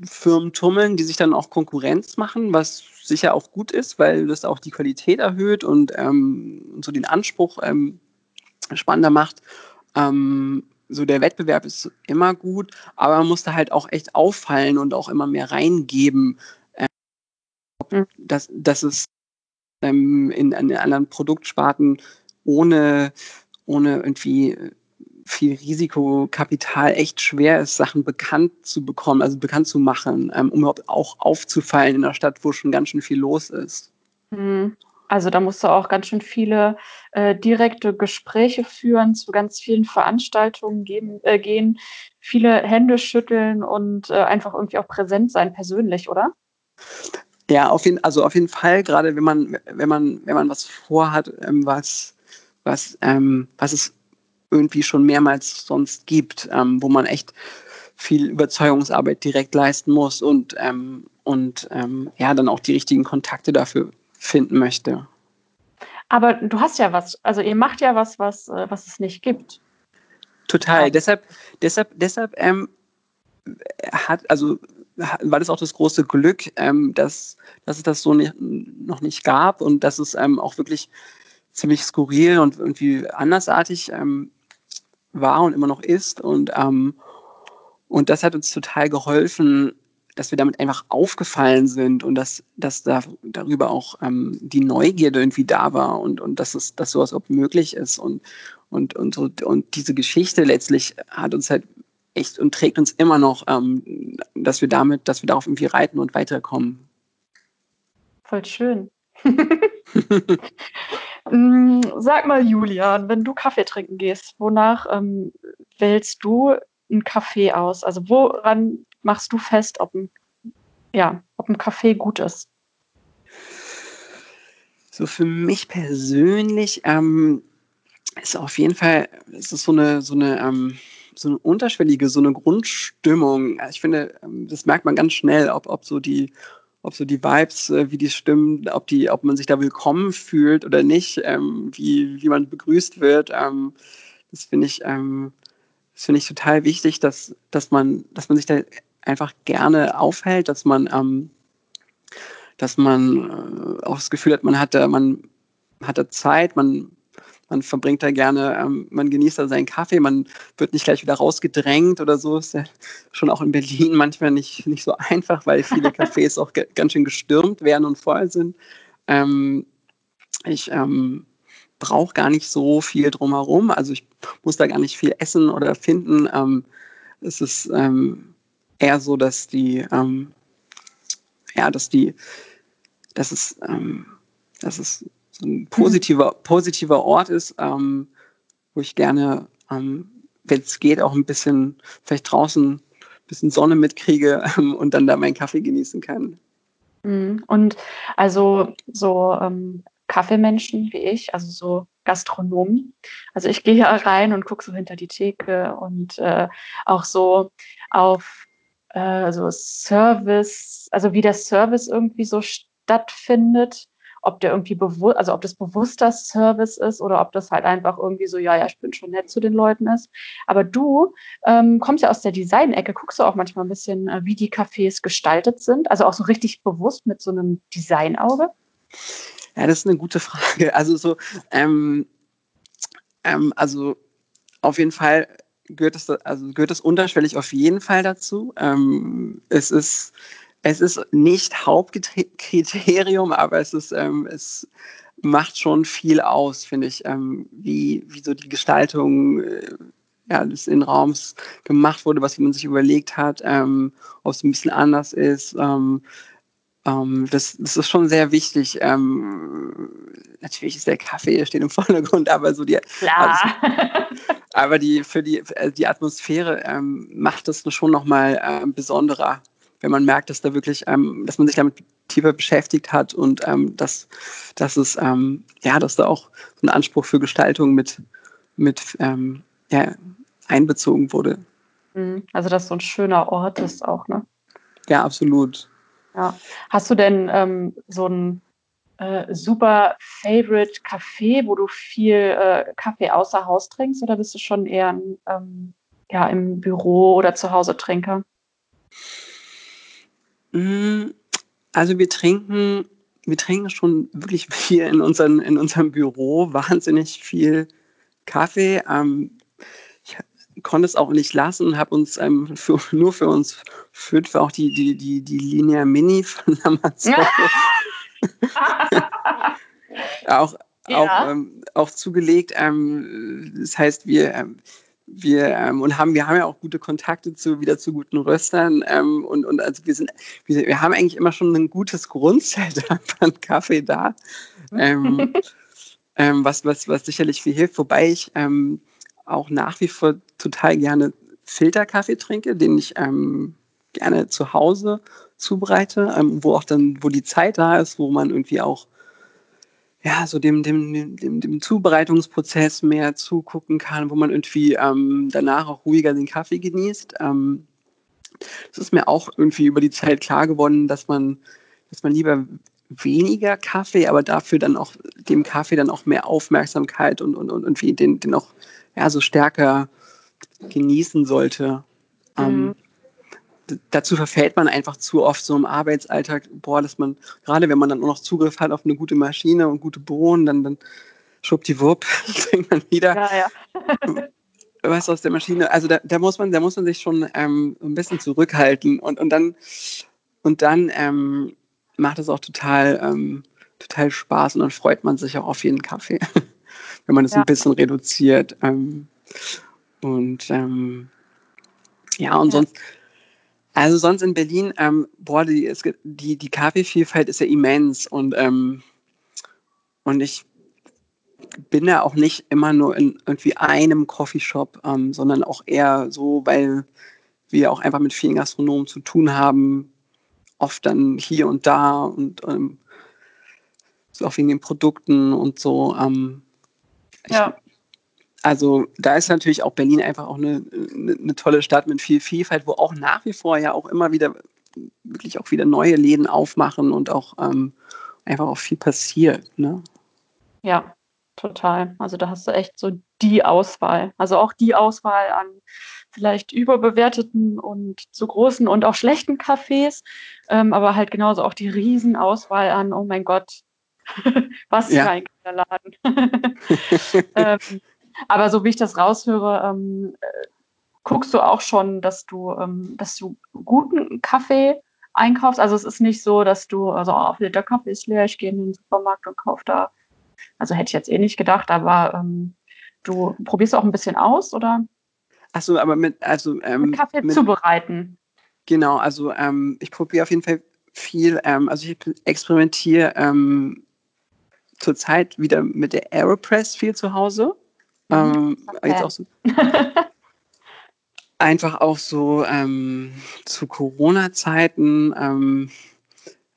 [0.04, 4.44] Firmen tummeln, die sich dann auch Konkurrenz machen, was sicher auch gut ist, weil das
[4.44, 8.00] auch die Qualität erhöht und ähm, so den Anspruch ähm,
[8.72, 9.42] spannender macht.
[9.94, 14.78] Ähm, so der Wettbewerb ist immer gut, aber man muss da halt auch echt auffallen
[14.78, 16.38] und auch immer mehr reingeben,
[16.72, 16.86] äh,
[18.18, 19.04] dass, dass es
[19.82, 21.98] ähm, in, in anderen Produktsparten
[22.44, 23.12] ohne
[23.66, 24.56] ohne irgendwie
[25.26, 30.60] viel Risikokapital echt schwer ist, Sachen bekannt zu bekommen, also bekannt zu machen, ähm, um
[30.60, 33.92] überhaupt auch aufzufallen in einer Stadt, wo schon ganz schön viel los ist.
[34.30, 34.76] Mhm.
[35.08, 36.76] Also da musst du auch ganz schön viele
[37.10, 41.80] äh, direkte Gespräche führen, zu ganz vielen Veranstaltungen geben, äh, gehen,
[42.20, 46.32] viele Hände schütteln und äh, einfach irgendwie auch präsent sein persönlich, oder?
[47.50, 50.64] Ja, auf jeden, also auf jeden Fall, gerade wenn man, wenn man, wenn man was
[50.64, 52.16] vorhat, ähm, was,
[52.62, 53.92] was, ähm, was es
[54.50, 57.32] irgendwie schon mehrmals sonst gibt, ähm, wo man echt
[57.96, 63.52] viel Überzeugungsarbeit direkt leisten muss und, ähm, und ähm, ja, dann auch die richtigen Kontakte
[63.52, 65.06] dafür finden möchte.
[66.08, 69.22] Aber du hast ja was, also ihr macht ja was, was, äh, was es nicht
[69.22, 69.60] gibt.
[70.48, 70.84] Total.
[70.84, 70.90] Ja.
[70.90, 71.24] Deshalb,
[71.62, 72.68] deshalb, deshalb ähm,
[73.92, 74.58] hat, also
[74.96, 79.24] war das auch das große Glück, ähm, dass, dass es das so nicht, noch nicht
[79.24, 80.90] gab und dass es ähm, auch wirklich
[81.52, 84.30] ziemlich skurril und irgendwie andersartig ähm,
[85.12, 86.20] war und immer noch ist.
[86.20, 86.94] Und, ähm,
[87.88, 89.72] und das hat uns total geholfen,
[90.16, 95.20] dass wir damit einfach aufgefallen sind und dass, dass da darüber auch ähm, die Neugierde
[95.20, 97.98] irgendwie da war und, und dass, es, dass sowas auch möglich ist.
[97.98, 98.22] Und,
[98.70, 101.64] und, und, so, und diese Geschichte letztlich hat uns halt
[102.14, 105.98] echt und trägt uns immer noch, ähm, dass wir damit, dass wir darauf irgendwie reiten
[105.98, 106.88] und weiterkommen.
[108.24, 108.90] Voll schön.
[111.98, 115.32] Sag mal, Julian, wenn du Kaffee trinken gehst, wonach ähm,
[115.78, 116.56] wählst du
[116.90, 117.84] einen Kaffee aus?
[117.84, 120.10] Also woran machst du fest, ob ein,
[120.94, 122.48] ja, ob ein Kaffee gut ist?
[124.90, 127.42] So für mich persönlich ähm,
[128.20, 130.78] ist auf jeden Fall, ist so eine, so eine, ähm,
[131.14, 133.60] so eine unterschwellige, so eine Grundstimmung.
[133.70, 136.32] Ich finde, ähm, das merkt man ganz schnell, ob, ob so die,
[136.82, 140.12] ob so die Vibes, äh, wie die stimmen, ob die, ob man sich da willkommen
[140.12, 143.30] fühlt oder nicht, ähm, wie, wie man begrüßt wird.
[143.32, 143.74] Ähm,
[144.30, 145.32] das finde ich, ähm,
[145.94, 148.60] das finde ich total wichtig, dass, dass man, dass man sich da
[149.02, 151.30] einfach gerne aufhält, dass man, ähm,
[152.56, 155.22] dass man äh, auch das Gefühl hat, man hat da, man
[155.82, 156.90] hat da Zeit, man,
[157.50, 160.26] man verbringt da gerne, ähm, man genießt da seinen Kaffee, man
[160.56, 162.38] wird nicht gleich wieder rausgedrängt oder so.
[162.38, 162.64] Ist ja
[163.10, 167.04] schon auch in Berlin manchmal nicht, nicht so einfach, weil viele Cafés auch ganz schön
[167.04, 168.56] gestürmt werden und voll sind.
[169.08, 169.66] Ähm,
[170.44, 171.26] ich ähm,
[171.80, 174.06] brauche gar nicht so viel drumherum, also ich
[174.44, 176.28] muss da gar nicht viel essen oder finden.
[176.32, 176.64] Ähm,
[177.20, 178.34] es ist ähm,
[178.78, 180.32] eher so, dass die, ähm,
[181.56, 182.14] ja, dass die,
[183.14, 183.58] dass es,
[184.60, 185.04] dass es
[185.42, 188.08] ein positiver, positiver Ort ist, ähm,
[188.74, 190.10] wo ich gerne, ähm,
[190.44, 192.80] wenn es geht, auch ein bisschen vielleicht draußen ein
[193.26, 196.38] bisschen Sonne mitkriege ähm, und dann da meinen Kaffee genießen kann.
[197.02, 197.44] Mhm.
[197.46, 197.76] Und
[198.16, 202.94] also so ähm, Kaffeemenschen wie ich, also so Gastronomen.
[203.34, 206.48] Also ich gehe hier rein und gucke so hinter die Theke und äh,
[206.84, 207.52] auch so
[207.90, 208.46] auf
[208.90, 213.86] äh, so Service, also wie der Service irgendwie so stattfindet,
[214.22, 217.98] ob der irgendwie bewusst, also ob das bewusster Service ist oder ob das halt einfach
[217.98, 220.10] irgendwie so, ja, ja, ich bin schon nett zu den Leuten ist.
[220.46, 221.14] Aber du
[221.46, 224.50] ähm, kommst ja aus der Design-Ecke, guckst du auch manchmal ein bisschen, äh, wie die
[224.50, 228.48] Cafés gestaltet sind, also auch so richtig bewusst mit so einem Designauge?
[229.56, 230.74] Ja, das ist eine gute Frage.
[230.74, 231.16] Also so,
[231.50, 232.06] ähm,
[233.24, 233.96] ähm, also
[234.62, 235.28] auf jeden Fall
[235.64, 238.52] gehört es, also gehört es unterschwellig auf jeden Fall dazu.
[238.56, 240.12] Ähm, es ist
[240.62, 244.68] es ist nicht Hauptkriterium, aber es ist ähm, es
[245.22, 249.74] macht schon viel aus, finde ich, ähm, wie, wie so die Gestaltung äh,
[250.30, 251.34] ja, des Innenraums
[251.64, 253.92] gemacht wurde, was man sich überlegt hat, ähm,
[254.22, 255.54] ob es ein bisschen anders ist.
[255.58, 256.02] Ähm,
[256.86, 258.78] ähm, das, das, ist schon sehr wichtig.
[258.80, 259.90] Ähm,
[260.40, 263.38] natürlich ist der Kaffee steht im Vordergrund, aber so die, Klar.
[263.62, 269.42] Also, aber die für die, äh, die Atmosphäre ähm, macht das schon nochmal äh, besonderer,
[269.80, 273.46] wenn man merkt, dass da wirklich, ähm, dass man sich damit tiefer beschäftigt hat und
[273.46, 274.08] ähm, dass,
[274.54, 278.02] dass es ähm, ja, dass da auch so ein Anspruch für Gestaltung mit,
[278.56, 279.94] mit ähm, ja,
[280.48, 281.38] einbezogen wurde.
[281.94, 282.24] Mhm.
[282.32, 284.24] Also dass so ein schöner Ort ist auch, ne?
[284.88, 285.68] Ja, absolut.
[286.14, 286.36] Ja.
[286.68, 288.40] Hast du denn ähm, so ein
[288.98, 294.38] äh, super Favorite Café, wo du viel äh, Kaffee außer Haus trinkst, oder bist du
[294.38, 295.74] schon eher ein, ähm,
[296.10, 298.22] ja, im Büro oder zu Hause Trinker?
[300.52, 301.10] Mm,
[301.72, 302.86] also wir trinken,
[303.24, 307.68] wir trinken schon wirklich viel in, unseren, in unserem Büro, wahnsinnig viel
[308.26, 308.82] Kaffee.
[308.88, 309.38] Ähm,
[310.02, 310.16] ich
[310.62, 314.72] konnte es auch nicht lassen, habe uns ähm, für, nur für uns fünf auch die,
[314.72, 317.14] die, die, die Linie Mini von Amazon
[320.26, 320.54] auch,
[320.88, 320.96] ja.
[320.98, 322.52] auch, ähm, auch zugelegt.
[322.56, 324.56] Ähm, das heißt, wir, ähm,
[325.12, 328.84] wir ähm, und haben, wir haben ja auch gute Kontakte zu wieder zu guten Röstern
[328.86, 330.10] ähm, und, und also wir sind,
[330.46, 332.84] wir, wir, haben eigentlich immer schon ein gutes Grundset
[333.20, 334.14] an Kaffee da.
[334.72, 335.34] Ähm,
[336.16, 338.30] was, was, was sicherlich viel hilft, wobei ich
[339.24, 345.00] auch nach wie vor total gerne Filterkaffee trinke, den ich gerne zu Hause
[345.36, 348.86] zubereite, ähm, wo auch dann, wo die Zeit da ist, wo man irgendwie auch
[350.02, 355.68] ja, so dem, dem, dem, dem Zubereitungsprozess mehr zugucken kann, wo man irgendwie ähm, danach
[355.68, 357.14] auch ruhiger den Kaffee genießt.
[357.20, 357.66] Ähm,
[358.72, 361.38] es ist mir auch irgendwie über die Zeit klar geworden, dass man,
[361.90, 362.46] dass man lieber
[362.88, 364.94] weniger Kaffee, aber dafür dann auch
[365.28, 368.48] dem Kaffee dann auch mehr Aufmerksamkeit und, und, und irgendwie den, den auch
[368.96, 369.88] ja, so stärker
[370.68, 371.84] genießen sollte.
[372.38, 372.68] Ähm, mhm.
[372.68, 372.74] Ähm,
[373.90, 377.88] dazu verfällt man einfach zu oft so im Arbeitsalltag, boah, dass man, gerade wenn man
[377.88, 380.78] dann auch noch Zugriff hat auf eine gute Maschine und gute Bohnen, dann, dann
[381.42, 383.14] schwuppdiwupp, fängt man wieder.
[383.14, 384.28] Ja, ja.
[384.82, 387.76] was aus der Maschine, also da, da, muss man, da muss man sich schon ähm,
[387.82, 389.54] ein bisschen zurückhalten und, und dann,
[390.42, 391.54] und dann ähm,
[391.96, 393.42] macht es auch total, ähm,
[393.78, 396.18] total Spaß und dann freut man sich auch auf jeden Kaffee,
[397.06, 397.38] wenn man es ja.
[397.38, 398.56] ein bisschen reduziert.
[398.62, 399.06] Ähm,
[400.00, 401.10] und ähm,
[402.16, 402.52] ja, und ja.
[402.52, 402.76] sonst,
[403.72, 408.34] also sonst in Berlin, ähm, boah, die, es, die, die Kaffeevielfalt ist ja immens und,
[408.36, 408.82] ähm,
[410.04, 410.44] und ich
[411.70, 416.42] bin ja auch nicht immer nur in irgendwie einem Coffeeshop, ähm, sondern auch eher so,
[416.44, 416.84] weil
[417.48, 419.92] wir auch einfach mit vielen Gastronomen zu tun haben,
[420.58, 422.78] oft dann hier und da und ähm,
[424.12, 425.96] so auch wegen den Produkten und so.
[425.96, 426.42] Ähm,
[427.28, 427.56] ja.
[428.42, 432.66] Also da ist natürlich auch Berlin einfach auch eine, eine, tolle Stadt mit viel Vielfalt,
[432.66, 434.34] wo auch nach wie vor ja auch immer wieder
[435.04, 437.72] wirklich auch wieder neue Läden aufmachen und auch ähm,
[438.24, 439.46] einfach auch viel passiert.
[439.58, 439.82] Ne?
[440.62, 440.94] Ja,
[441.36, 441.96] total.
[441.98, 444.12] Also da hast du echt so die Auswahl.
[444.16, 445.46] Also auch die Auswahl an
[446.12, 450.02] vielleicht überbewerteten und zu großen und auch schlechten Cafés,
[450.48, 453.60] ähm, aber halt genauso auch die Riesenauswahl an, oh mein Gott,
[454.70, 455.04] was ja.
[455.04, 455.96] für ein Laden.
[457.36, 457.80] ähm,
[458.28, 460.46] aber so wie ich das raushöre, ähm, äh,
[461.04, 464.80] guckst du auch schon, dass du, ähm, dass du guten Kaffee
[465.14, 465.60] einkaufst.
[465.60, 468.50] Also es ist nicht so, dass du, also oh, der Kaffee ist leer, ich gehe
[468.50, 469.90] in den Supermarkt und kaufe da.
[470.58, 472.54] Also hätte ich jetzt eh nicht gedacht, aber ähm,
[473.02, 474.84] du probierst auch ein bisschen aus, oder?
[475.52, 476.60] Achso, aber mit, also.
[476.62, 478.18] Ähm, mit Kaffee mit, zubereiten.
[478.66, 483.86] Genau, also ähm, ich probiere auf jeden Fall viel, ähm, also ich experimentiere ähm,
[484.78, 487.56] zurzeit wieder mit der Aeropress viel zu Hause.
[488.10, 488.16] Mhm.
[488.16, 488.88] Ähm, okay.
[488.88, 489.26] Jetzt auch so.
[491.38, 493.12] einfach auch so ähm,
[493.44, 495.70] zu Corona-Zeiten ähm,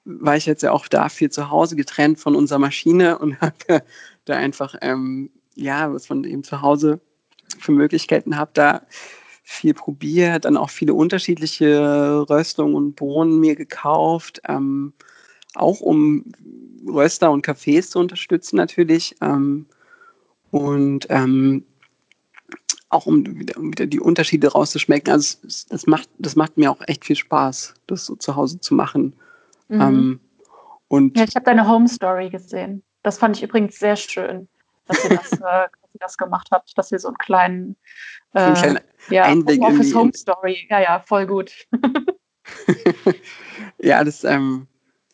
[0.05, 3.83] war ich jetzt ja auch da viel zu Hause getrennt von unserer Maschine und habe
[4.25, 6.99] da einfach ähm, ja was von eben zu Hause
[7.59, 8.81] für Möglichkeiten habe, da
[9.43, 14.93] viel probiert, dann auch viele unterschiedliche Röstungen und Bohnen mir gekauft, ähm,
[15.53, 16.25] auch um
[16.87, 19.67] Röster und Cafés zu unterstützen natürlich ähm,
[20.53, 21.65] und ähm,
[22.89, 25.11] auch um wieder, um wieder, die Unterschiede rauszuschmecken.
[25.11, 28.59] Also es, das, macht, das macht mir auch echt viel Spaß, das so zu Hause
[28.59, 29.13] zu machen.
[29.67, 29.81] Mhm.
[29.81, 30.19] Ähm,
[30.89, 32.83] und ja, ich habe deine Home Story gesehen.
[33.01, 34.47] Das fand ich übrigens sehr schön,
[34.85, 37.75] dass ihr das äh, ihr das gemacht habt, dass ihr so einen kleinen,
[38.35, 38.75] äh,
[39.09, 41.51] ja, Einblick Office Home Story, ja, ja, voll gut.
[43.79, 44.67] ja, das, ähm,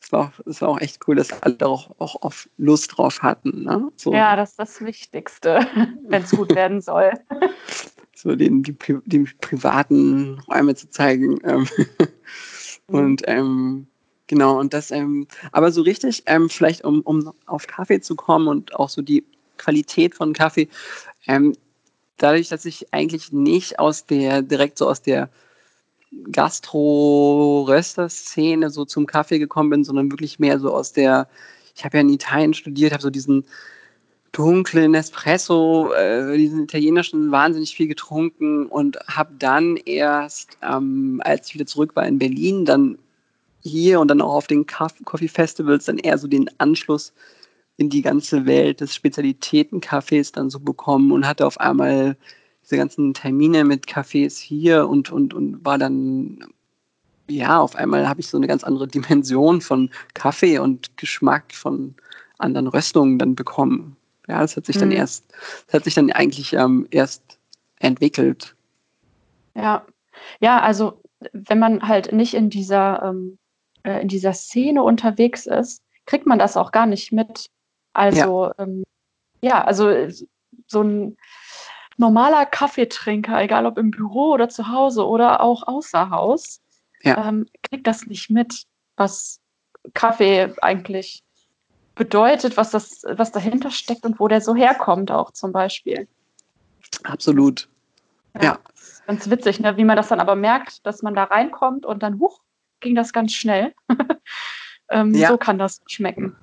[0.09, 3.21] das, war auch, das war auch echt cool, dass alle auch, auch auf Lust drauf
[3.21, 3.63] hatten.
[3.63, 3.91] Ne?
[3.95, 4.13] So.
[4.13, 5.67] Ja, das ist das Wichtigste,
[6.07, 7.11] wenn es gut werden soll.
[8.15, 11.39] so den, die, die privaten Räume zu zeigen.
[11.43, 11.67] Ähm,
[12.87, 12.95] mhm.
[12.95, 13.87] und ähm,
[14.27, 18.47] genau, und das, ähm, aber so richtig, ähm, vielleicht um, um auf Kaffee zu kommen
[18.47, 19.23] und auch so die
[19.57, 20.69] Qualität von Kaffee.
[21.27, 21.53] Ähm,
[22.17, 25.29] dadurch, dass ich eigentlich nicht aus der, direkt so aus der
[26.31, 31.27] Gastro-Röster-Szene so zum Kaffee gekommen bin, sondern wirklich mehr so aus der,
[31.75, 33.45] ich habe ja in Italien studiert, habe so diesen
[34.31, 41.55] dunklen Espresso, äh, diesen italienischen wahnsinnig viel getrunken und habe dann erst, ähm, als ich
[41.55, 42.97] wieder zurück war in Berlin, dann
[43.61, 47.13] hier und dann auch auf den Coffee Festivals dann eher so den Anschluss
[47.77, 52.17] in die ganze Welt des Spezialitätencafés dann so bekommen und hatte auf einmal
[52.69, 56.45] diese ganzen Termine mit Cafés hier und, und, und war dann,
[57.27, 61.95] ja, auf einmal habe ich so eine ganz andere Dimension von Kaffee und Geschmack von
[62.37, 63.97] anderen Röstungen dann bekommen.
[64.27, 64.95] Ja, das hat sich dann mhm.
[64.95, 65.25] erst,
[65.65, 67.39] das hat sich dann eigentlich ähm, erst
[67.79, 68.55] entwickelt.
[69.55, 69.85] Ja,
[70.39, 71.01] ja, also
[71.33, 73.39] wenn man halt nicht in dieser, ähm,
[73.83, 77.47] äh, in dieser Szene unterwegs ist, kriegt man das auch gar nicht mit.
[77.93, 78.83] Also ja, ähm,
[79.41, 80.07] ja also
[80.67, 81.17] so ein
[81.99, 86.61] normaler Kaffeetrinker, egal ob im Büro oder zu Hause oder auch außer Haus,
[87.03, 87.27] ja.
[87.27, 88.63] ähm, kriegt das nicht mit,
[88.95, 89.39] was
[89.93, 91.23] Kaffee eigentlich
[91.95, 96.07] bedeutet, was das, was dahinter steckt und wo der so herkommt, auch zum Beispiel.
[97.03, 97.67] Absolut.
[98.35, 98.43] Ja.
[98.43, 98.59] ja.
[99.05, 99.75] Ganz witzig, ne?
[99.75, 102.39] wie man das dann aber merkt, dass man da reinkommt und dann, huch,
[102.79, 103.73] ging das ganz schnell.
[104.89, 105.29] ähm, ja.
[105.29, 106.35] So kann das schmecken.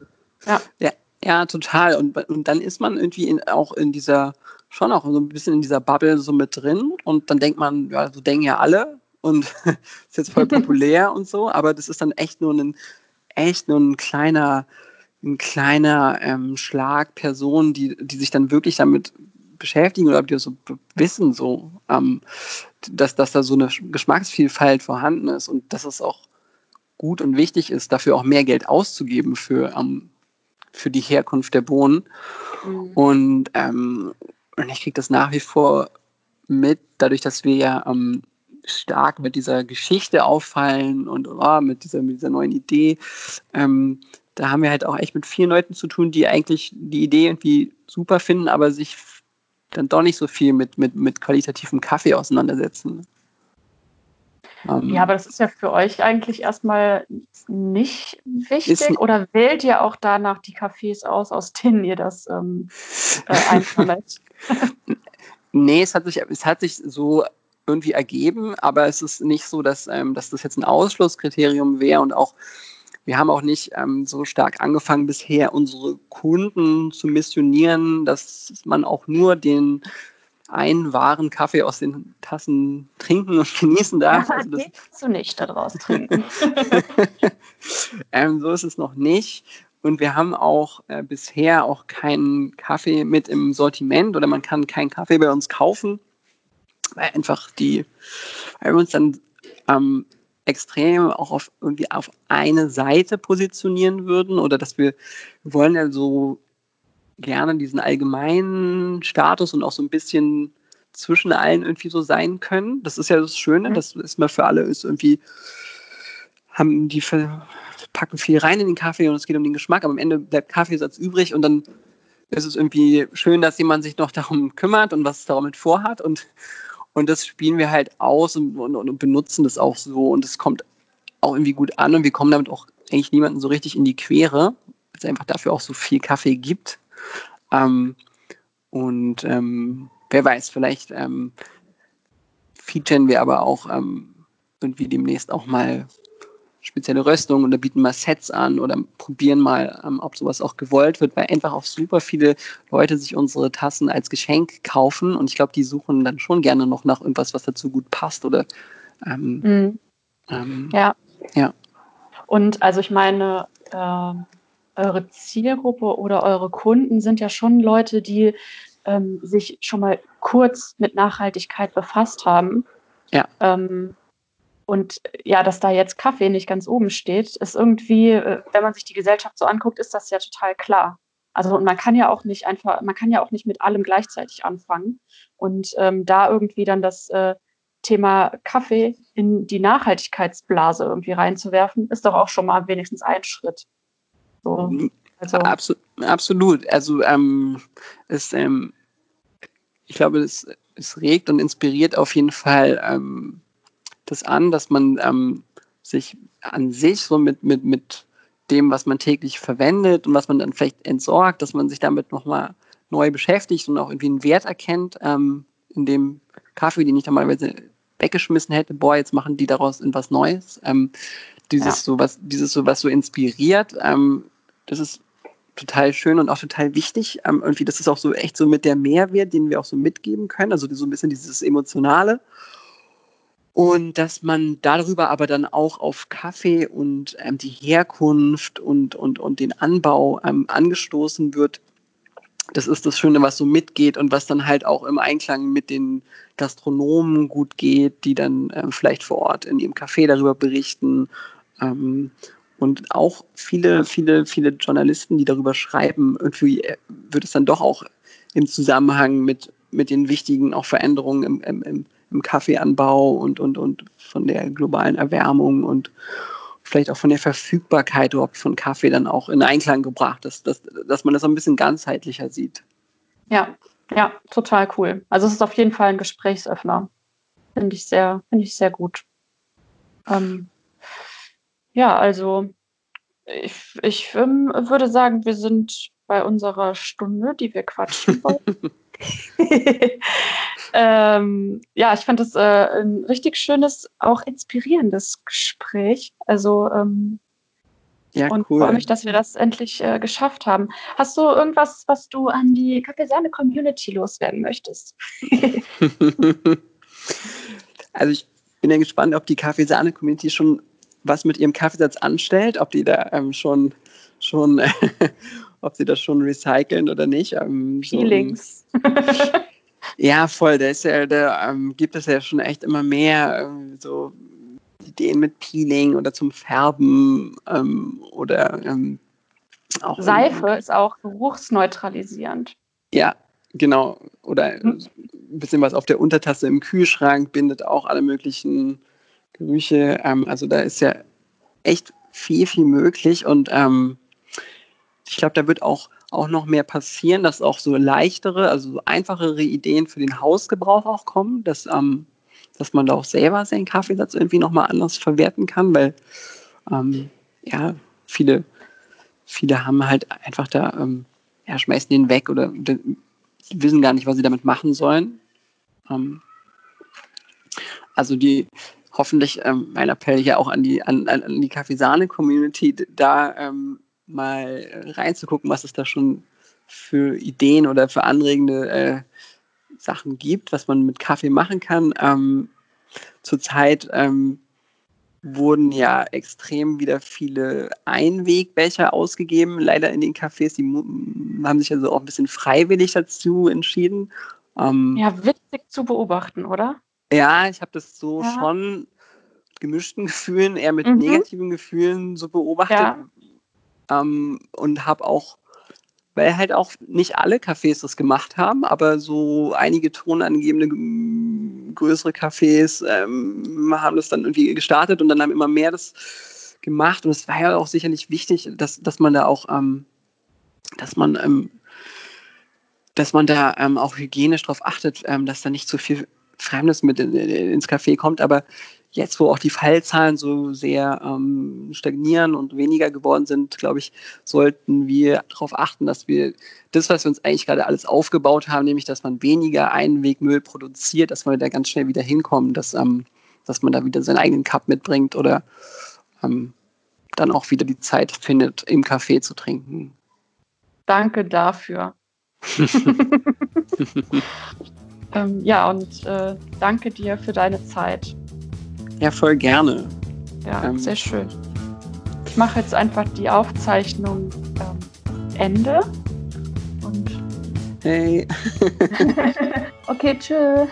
[0.45, 0.61] Ja.
[0.79, 0.93] ja.
[1.25, 1.97] Ja, total.
[1.97, 4.35] Und, und dann ist man irgendwie in, auch in dieser,
[4.69, 6.93] schon auch so ein bisschen in dieser Bubble so mit drin.
[7.05, 9.45] Und dann denkt man, ja, so denken ja alle und
[10.09, 11.51] ist jetzt voll populär und so.
[11.51, 12.77] Aber das ist dann echt nur ein,
[13.35, 14.67] echt nur ein kleiner,
[15.23, 19.13] ein kleiner ähm, Schlag Personen, die, die sich dann wirklich damit
[19.59, 20.57] beschäftigen oder die so
[20.95, 22.21] wissen, so, ähm,
[22.91, 26.21] dass, dass da so eine Geschmacksvielfalt vorhanden ist und dass es auch
[26.99, 30.11] gut und wichtig ist, dafür auch mehr Geld auszugeben für, ähm,
[30.73, 32.05] für die Herkunft der Bohnen.
[32.65, 32.91] Mhm.
[32.95, 34.15] Und, ähm,
[34.57, 35.91] und ich kriege das nach wie vor
[36.49, 38.23] mit, dadurch, dass wir ja ähm,
[38.65, 42.99] stark mit dieser Geschichte auffallen und oh, mit, dieser, mit dieser neuen Idee.
[43.55, 44.01] Ähm,
[44.35, 47.27] da haben wir halt auch echt mit vielen Leuten zu tun, die eigentlich die Idee
[47.27, 48.97] irgendwie super finden, aber sich
[49.71, 53.07] dann doch nicht so viel mit, mit, mit qualitativem Kaffee auseinandersetzen.
[54.69, 57.07] Ähm, ja, aber das ist ja für euch eigentlich erstmal
[57.49, 58.99] nicht wichtig.
[58.99, 62.69] Oder wählt ihr auch danach die Cafés aus, aus denen ihr das ähm,
[63.27, 64.21] äh, einsammelt?
[65.53, 67.25] nee, es hat, sich, es hat sich so
[67.67, 72.01] irgendwie ergeben, aber es ist nicht so, dass, ähm, dass das jetzt ein Ausschlusskriterium wäre
[72.01, 72.35] und auch
[73.07, 78.85] wir haben auch nicht ähm, so stark angefangen bisher, unsere Kunden zu missionieren, dass man
[78.85, 79.83] auch nur den
[80.49, 84.29] einen wahren Kaffee aus den Tassen trinken und genießen darf.
[84.37, 86.25] Also das du nicht daraus trinken.
[88.13, 89.45] ähm, so ist es noch nicht.
[89.83, 94.67] Und wir haben auch äh, bisher auch keinen Kaffee mit im Sortiment oder man kann
[94.67, 96.01] keinen Kaffee bei uns kaufen,
[96.95, 97.85] weil einfach die,
[98.61, 99.19] weil wir uns dann
[99.69, 100.07] ähm,
[100.45, 104.95] extrem auch auf irgendwie auf eine Seite positionieren würden oder dass wir,
[105.43, 106.41] wir wollen ja so
[107.19, 110.53] gerne diesen allgemeinen Status und auch so ein bisschen
[110.93, 112.83] zwischen allen irgendwie so sein können.
[112.83, 113.75] Das ist ja das Schöne, mhm.
[113.75, 115.21] das ist mal für alle ist irgendwie
[116.51, 117.03] haben die
[117.93, 120.19] packen viel rein in den Kaffee und es geht um den Geschmack, aber am Ende
[120.19, 121.63] bleibt Kaffeesatz übrig und dann
[122.31, 126.27] ist es irgendwie schön, dass jemand sich noch darum kümmert und was damit vorhat und
[126.95, 130.39] und das spielen wir halt aus und, und, und benutzen das auch so und es
[130.39, 130.65] kommt
[131.21, 133.97] auch irgendwie gut an und wir kommen damit auch eigentlich niemanden so richtig in die
[133.97, 136.79] Quere, weil es einfach dafür auch so viel Kaffee gibt.
[137.53, 137.97] Ähm,
[138.71, 141.33] und ähm, wer weiß, vielleicht ähm,
[142.55, 144.15] featuren wir aber auch ähm,
[144.61, 145.87] irgendwie demnächst auch mal
[146.67, 151.01] spezielle Röstungen oder bieten mal Sets an oder probieren mal, ähm, ob sowas auch gewollt
[151.01, 152.35] wird, weil einfach auch super viele
[152.73, 156.67] Leute sich unsere Tassen als Geschenk kaufen und ich glaube, die suchen dann schon gerne
[156.67, 158.45] noch nach irgendwas, was dazu gut passt oder
[159.07, 159.79] ähm,
[160.29, 160.71] mhm.
[160.73, 160.97] ja.
[161.35, 161.55] ja.
[162.27, 164.36] Und also ich meine, äh,
[164.77, 168.35] eure Zielgruppe oder eure Kunden sind ja schon Leute, die
[168.85, 172.65] ähm, sich schon mal kurz mit Nachhaltigkeit befasst haben.
[173.13, 173.27] Ja.
[173.41, 173.95] Ähm,
[174.67, 178.75] und ja, dass da jetzt Kaffee nicht ganz oben steht, ist irgendwie, äh, wenn man
[178.75, 180.99] sich die Gesellschaft so anguckt, ist das ja total klar.
[181.33, 183.83] Also und man kann ja auch nicht einfach, man kann ja auch nicht mit allem
[183.83, 185.01] gleichzeitig anfangen.
[185.37, 187.35] Und ähm, da irgendwie dann das äh,
[187.83, 193.67] Thema Kaffee in die Nachhaltigkeitsblase irgendwie reinzuwerfen, ist doch auch schon mal wenigstens ein Schritt.
[194.47, 194.89] So,
[195.19, 195.39] also.
[195.39, 196.69] Absolut, absolut.
[196.69, 197.61] Also ähm,
[198.07, 198.73] es, ähm,
[199.87, 203.41] ich glaube, es, es regt und inspiriert auf jeden Fall ähm,
[204.05, 205.43] das an, dass man ähm,
[205.83, 208.07] sich an sich so mit, mit, mit
[208.53, 212.13] dem, was man täglich verwendet und was man dann vielleicht entsorgt, dass man sich damit
[212.13, 212.55] nochmal
[212.91, 216.21] neu beschäftigt und auch irgendwie einen Wert erkennt, ähm, in dem
[216.55, 217.53] Kaffee, den ich normalerweise
[217.99, 220.61] weggeschmissen hätte, boah, jetzt machen die daraus etwas Neues.
[220.63, 220.93] Ähm,
[221.51, 221.83] dieses ja.
[221.83, 224.25] so was, dieses so was so inspiriert, ähm,
[224.67, 225.01] das ist
[225.57, 227.21] total schön und auch total wichtig.
[227.25, 229.77] Ähm, irgendwie, das ist auch so echt so mit der Mehrwert, den wir auch so
[229.77, 232.21] mitgeben können, also so ein bisschen dieses Emotionale.
[233.55, 239.19] Und dass man darüber aber dann auch auf Kaffee und ähm, die Herkunft und, und,
[239.19, 241.63] und den Anbau ähm, angestoßen wird.
[242.53, 245.71] Das ist das Schöne, was so mitgeht und was dann halt auch im Einklang mit
[245.71, 246.03] den
[246.37, 251.09] Gastronomen gut geht, die dann ähm, vielleicht vor Ort in ihrem Café darüber berichten.
[251.61, 252.11] Ähm,
[252.59, 257.61] und auch viele, viele, viele Journalisten, die darüber schreiben, irgendwie äh, wird es dann doch
[257.61, 257.83] auch
[258.35, 263.59] im Zusammenhang mit, mit den wichtigen auch Veränderungen im, im, im im Kaffeeanbau und, und,
[263.59, 265.91] und von der globalen Erwärmung und
[266.63, 270.63] vielleicht auch von der Verfügbarkeit überhaupt von Kaffee dann auch in Einklang gebracht, dass, dass,
[270.87, 272.65] dass man das so ein bisschen ganzheitlicher sieht.
[273.31, 273.57] Ja,
[273.95, 275.05] ja, total cool.
[275.09, 276.89] Also es ist auf jeden Fall ein Gesprächsöffner.
[277.55, 279.03] Finde ich sehr, finde ich sehr gut.
[280.09, 280.49] Ähm,
[281.77, 282.49] ja, also
[283.27, 288.71] ich, ich ähm, würde sagen, wir sind bei unserer Stunde, die wir quatschen wollen.
[290.73, 292.39] ähm, ja, ich fand das äh,
[292.81, 296.15] ein richtig schönes, auch inspirierendes Gespräch.
[296.27, 297.21] Also ähm,
[298.15, 298.63] ja, und cool.
[298.63, 300.71] freue mich, dass wir das endlich äh, geschafft haben.
[300.97, 304.95] Hast du irgendwas, was du an die Kaffeesahne-Community loswerden möchtest?
[307.93, 308.27] also ich
[308.63, 310.63] bin ja gespannt, ob die Kaffeesahne-Community schon
[311.09, 313.75] was mit ihrem Kaffeesatz anstellt, ob die da ähm, schon,
[314.21, 314.61] schon
[315.61, 317.35] ob sie das schon recyceln oder nicht.
[317.35, 318.65] Ähm, Feelings.
[318.73, 318.81] So,
[319.97, 320.59] ja, voll.
[320.59, 324.13] Da, ja, da ähm, gibt es ja schon echt immer mehr ähm, so
[324.87, 328.99] Ideen mit Peeling oder zum Färben ähm, oder ähm,
[329.83, 330.01] auch.
[330.01, 332.53] Seife ist auch geruchsneutralisierend.
[332.95, 333.15] Ja,
[333.55, 333.99] genau.
[334.23, 334.79] Oder hm.
[334.97, 338.81] ein bisschen was auf der Untertasse im Kühlschrank bindet auch alle möglichen
[339.39, 340.01] Gerüche.
[340.05, 340.95] Ähm, also da ist ja
[341.63, 343.99] echt viel, viel möglich und ähm,
[345.09, 348.83] ich glaube, da wird auch, auch noch mehr passieren, dass auch so leichtere, also so
[348.85, 352.07] einfachere Ideen für den Hausgebrauch auch kommen, dass, ähm,
[352.59, 355.95] dass man da auch selber seinen Kaffeesatz irgendwie nochmal anders verwerten kann, weil
[356.71, 357.11] ähm,
[357.43, 357.75] ja,
[358.07, 358.45] viele,
[359.27, 361.05] viele haben halt einfach da, ähm,
[361.47, 362.53] ja, schmeißen den weg oder
[363.51, 365.21] wissen gar nicht, was sie damit machen sollen.
[365.91, 366.21] Ähm,
[367.95, 368.49] also die,
[368.99, 374.93] hoffentlich ähm, mein Appell hier auch an die, an, an die Kaffeesahne-Community, da ähm, mal
[374.97, 376.23] reinzugucken, was es da schon
[376.67, 379.01] für Ideen oder für anregende äh,
[379.79, 381.93] Sachen gibt, was man mit Kaffee machen kann.
[382.01, 382.49] Ähm,
[383.23, 384.39] zurzeit ähm,
[385.23, 390.55] wurden ja extrem wieder viele Einwegbecher ausgegeben, leider in den Cafés.
[390.57, 390.65] Die
[391.45, 394.13] haben sich also auch ein bisschen freiwillig dazu entschieden.
[394.59, 396.81] Ähm, ja, witzig zu beobachten, oder?
[397.13, 398.35] Ja, ich habe das so ja.
[398.35, 398.87] schon
[399.61, 400.99] gemischten Gefühlen, eher mit mhm.
[400.99, 402.79] negativen Gefühlen so beobachtet.
[402.79, 403.09] Ja.
[403.91, 405.39] Ähm, und habe auch,
[406.15, 410.69] weil halt auch nicht alle Cafés das gemacht haben, aber so einige tonangebende
[411.75, 417.05] größere Cafés ähm, haben das dann irgendwie gestartet und dann haben immer mehr das gemacht.
[417.07, 419.85] Und es war ja auch sicherlich wichtig, dass, dass man da auch, ähm,
[420.79, 421.51] dass man, ähm,
[422.95, 426.09] dass man da ähm, auch hygienisch darauf achtet, ähm, dass da nicht zu viel
[426.39, 428.21] Fremdes mit in, in, ins Café kommt.
[428.21, 428.45] Aber
[428.97, 433.93] jetzt, wo auch die Fallzahlen so sehr ähm, stagnieren und weniger geworden sind, glaube ich,
[434.25, 436.33] sollten wir darauf achten, dass wir
[436.73, 441.11] das, was wir uns eigentlich gerade alles aufgebaut haben, nämlich, dass man weniger Einwegmüll produziert,
[441.11, 443.05] dass wir da ganz schnell wieder hinkommen, dass, ähm,
[443.45, 445.45] dass man da wieder seinen eigenen Cup mitbringt oder
[446.23, 446.53] ähm,
[447.17, 449.93] dann auch wieder die Zeit findet, im Café zu trinken.
[450.87, 451.95] Danke dafür.
[455.17, 458.15] ähm, ja, und äh, danke dir für deine Zeit.
[459.01, 459.85] Ja, voll gerne.
[460.45, 461.29] Ja, ähm, sehr schön.
[462.27, 465.81] Ich mache jetzt einfach die Aufzeichnung ähm, Ende.
[466.83, 467.11] Und
[467.83, 468.29] hey.
[469.87, 470.69] okay, tschüss.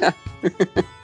[0.00, 0.12] Ja.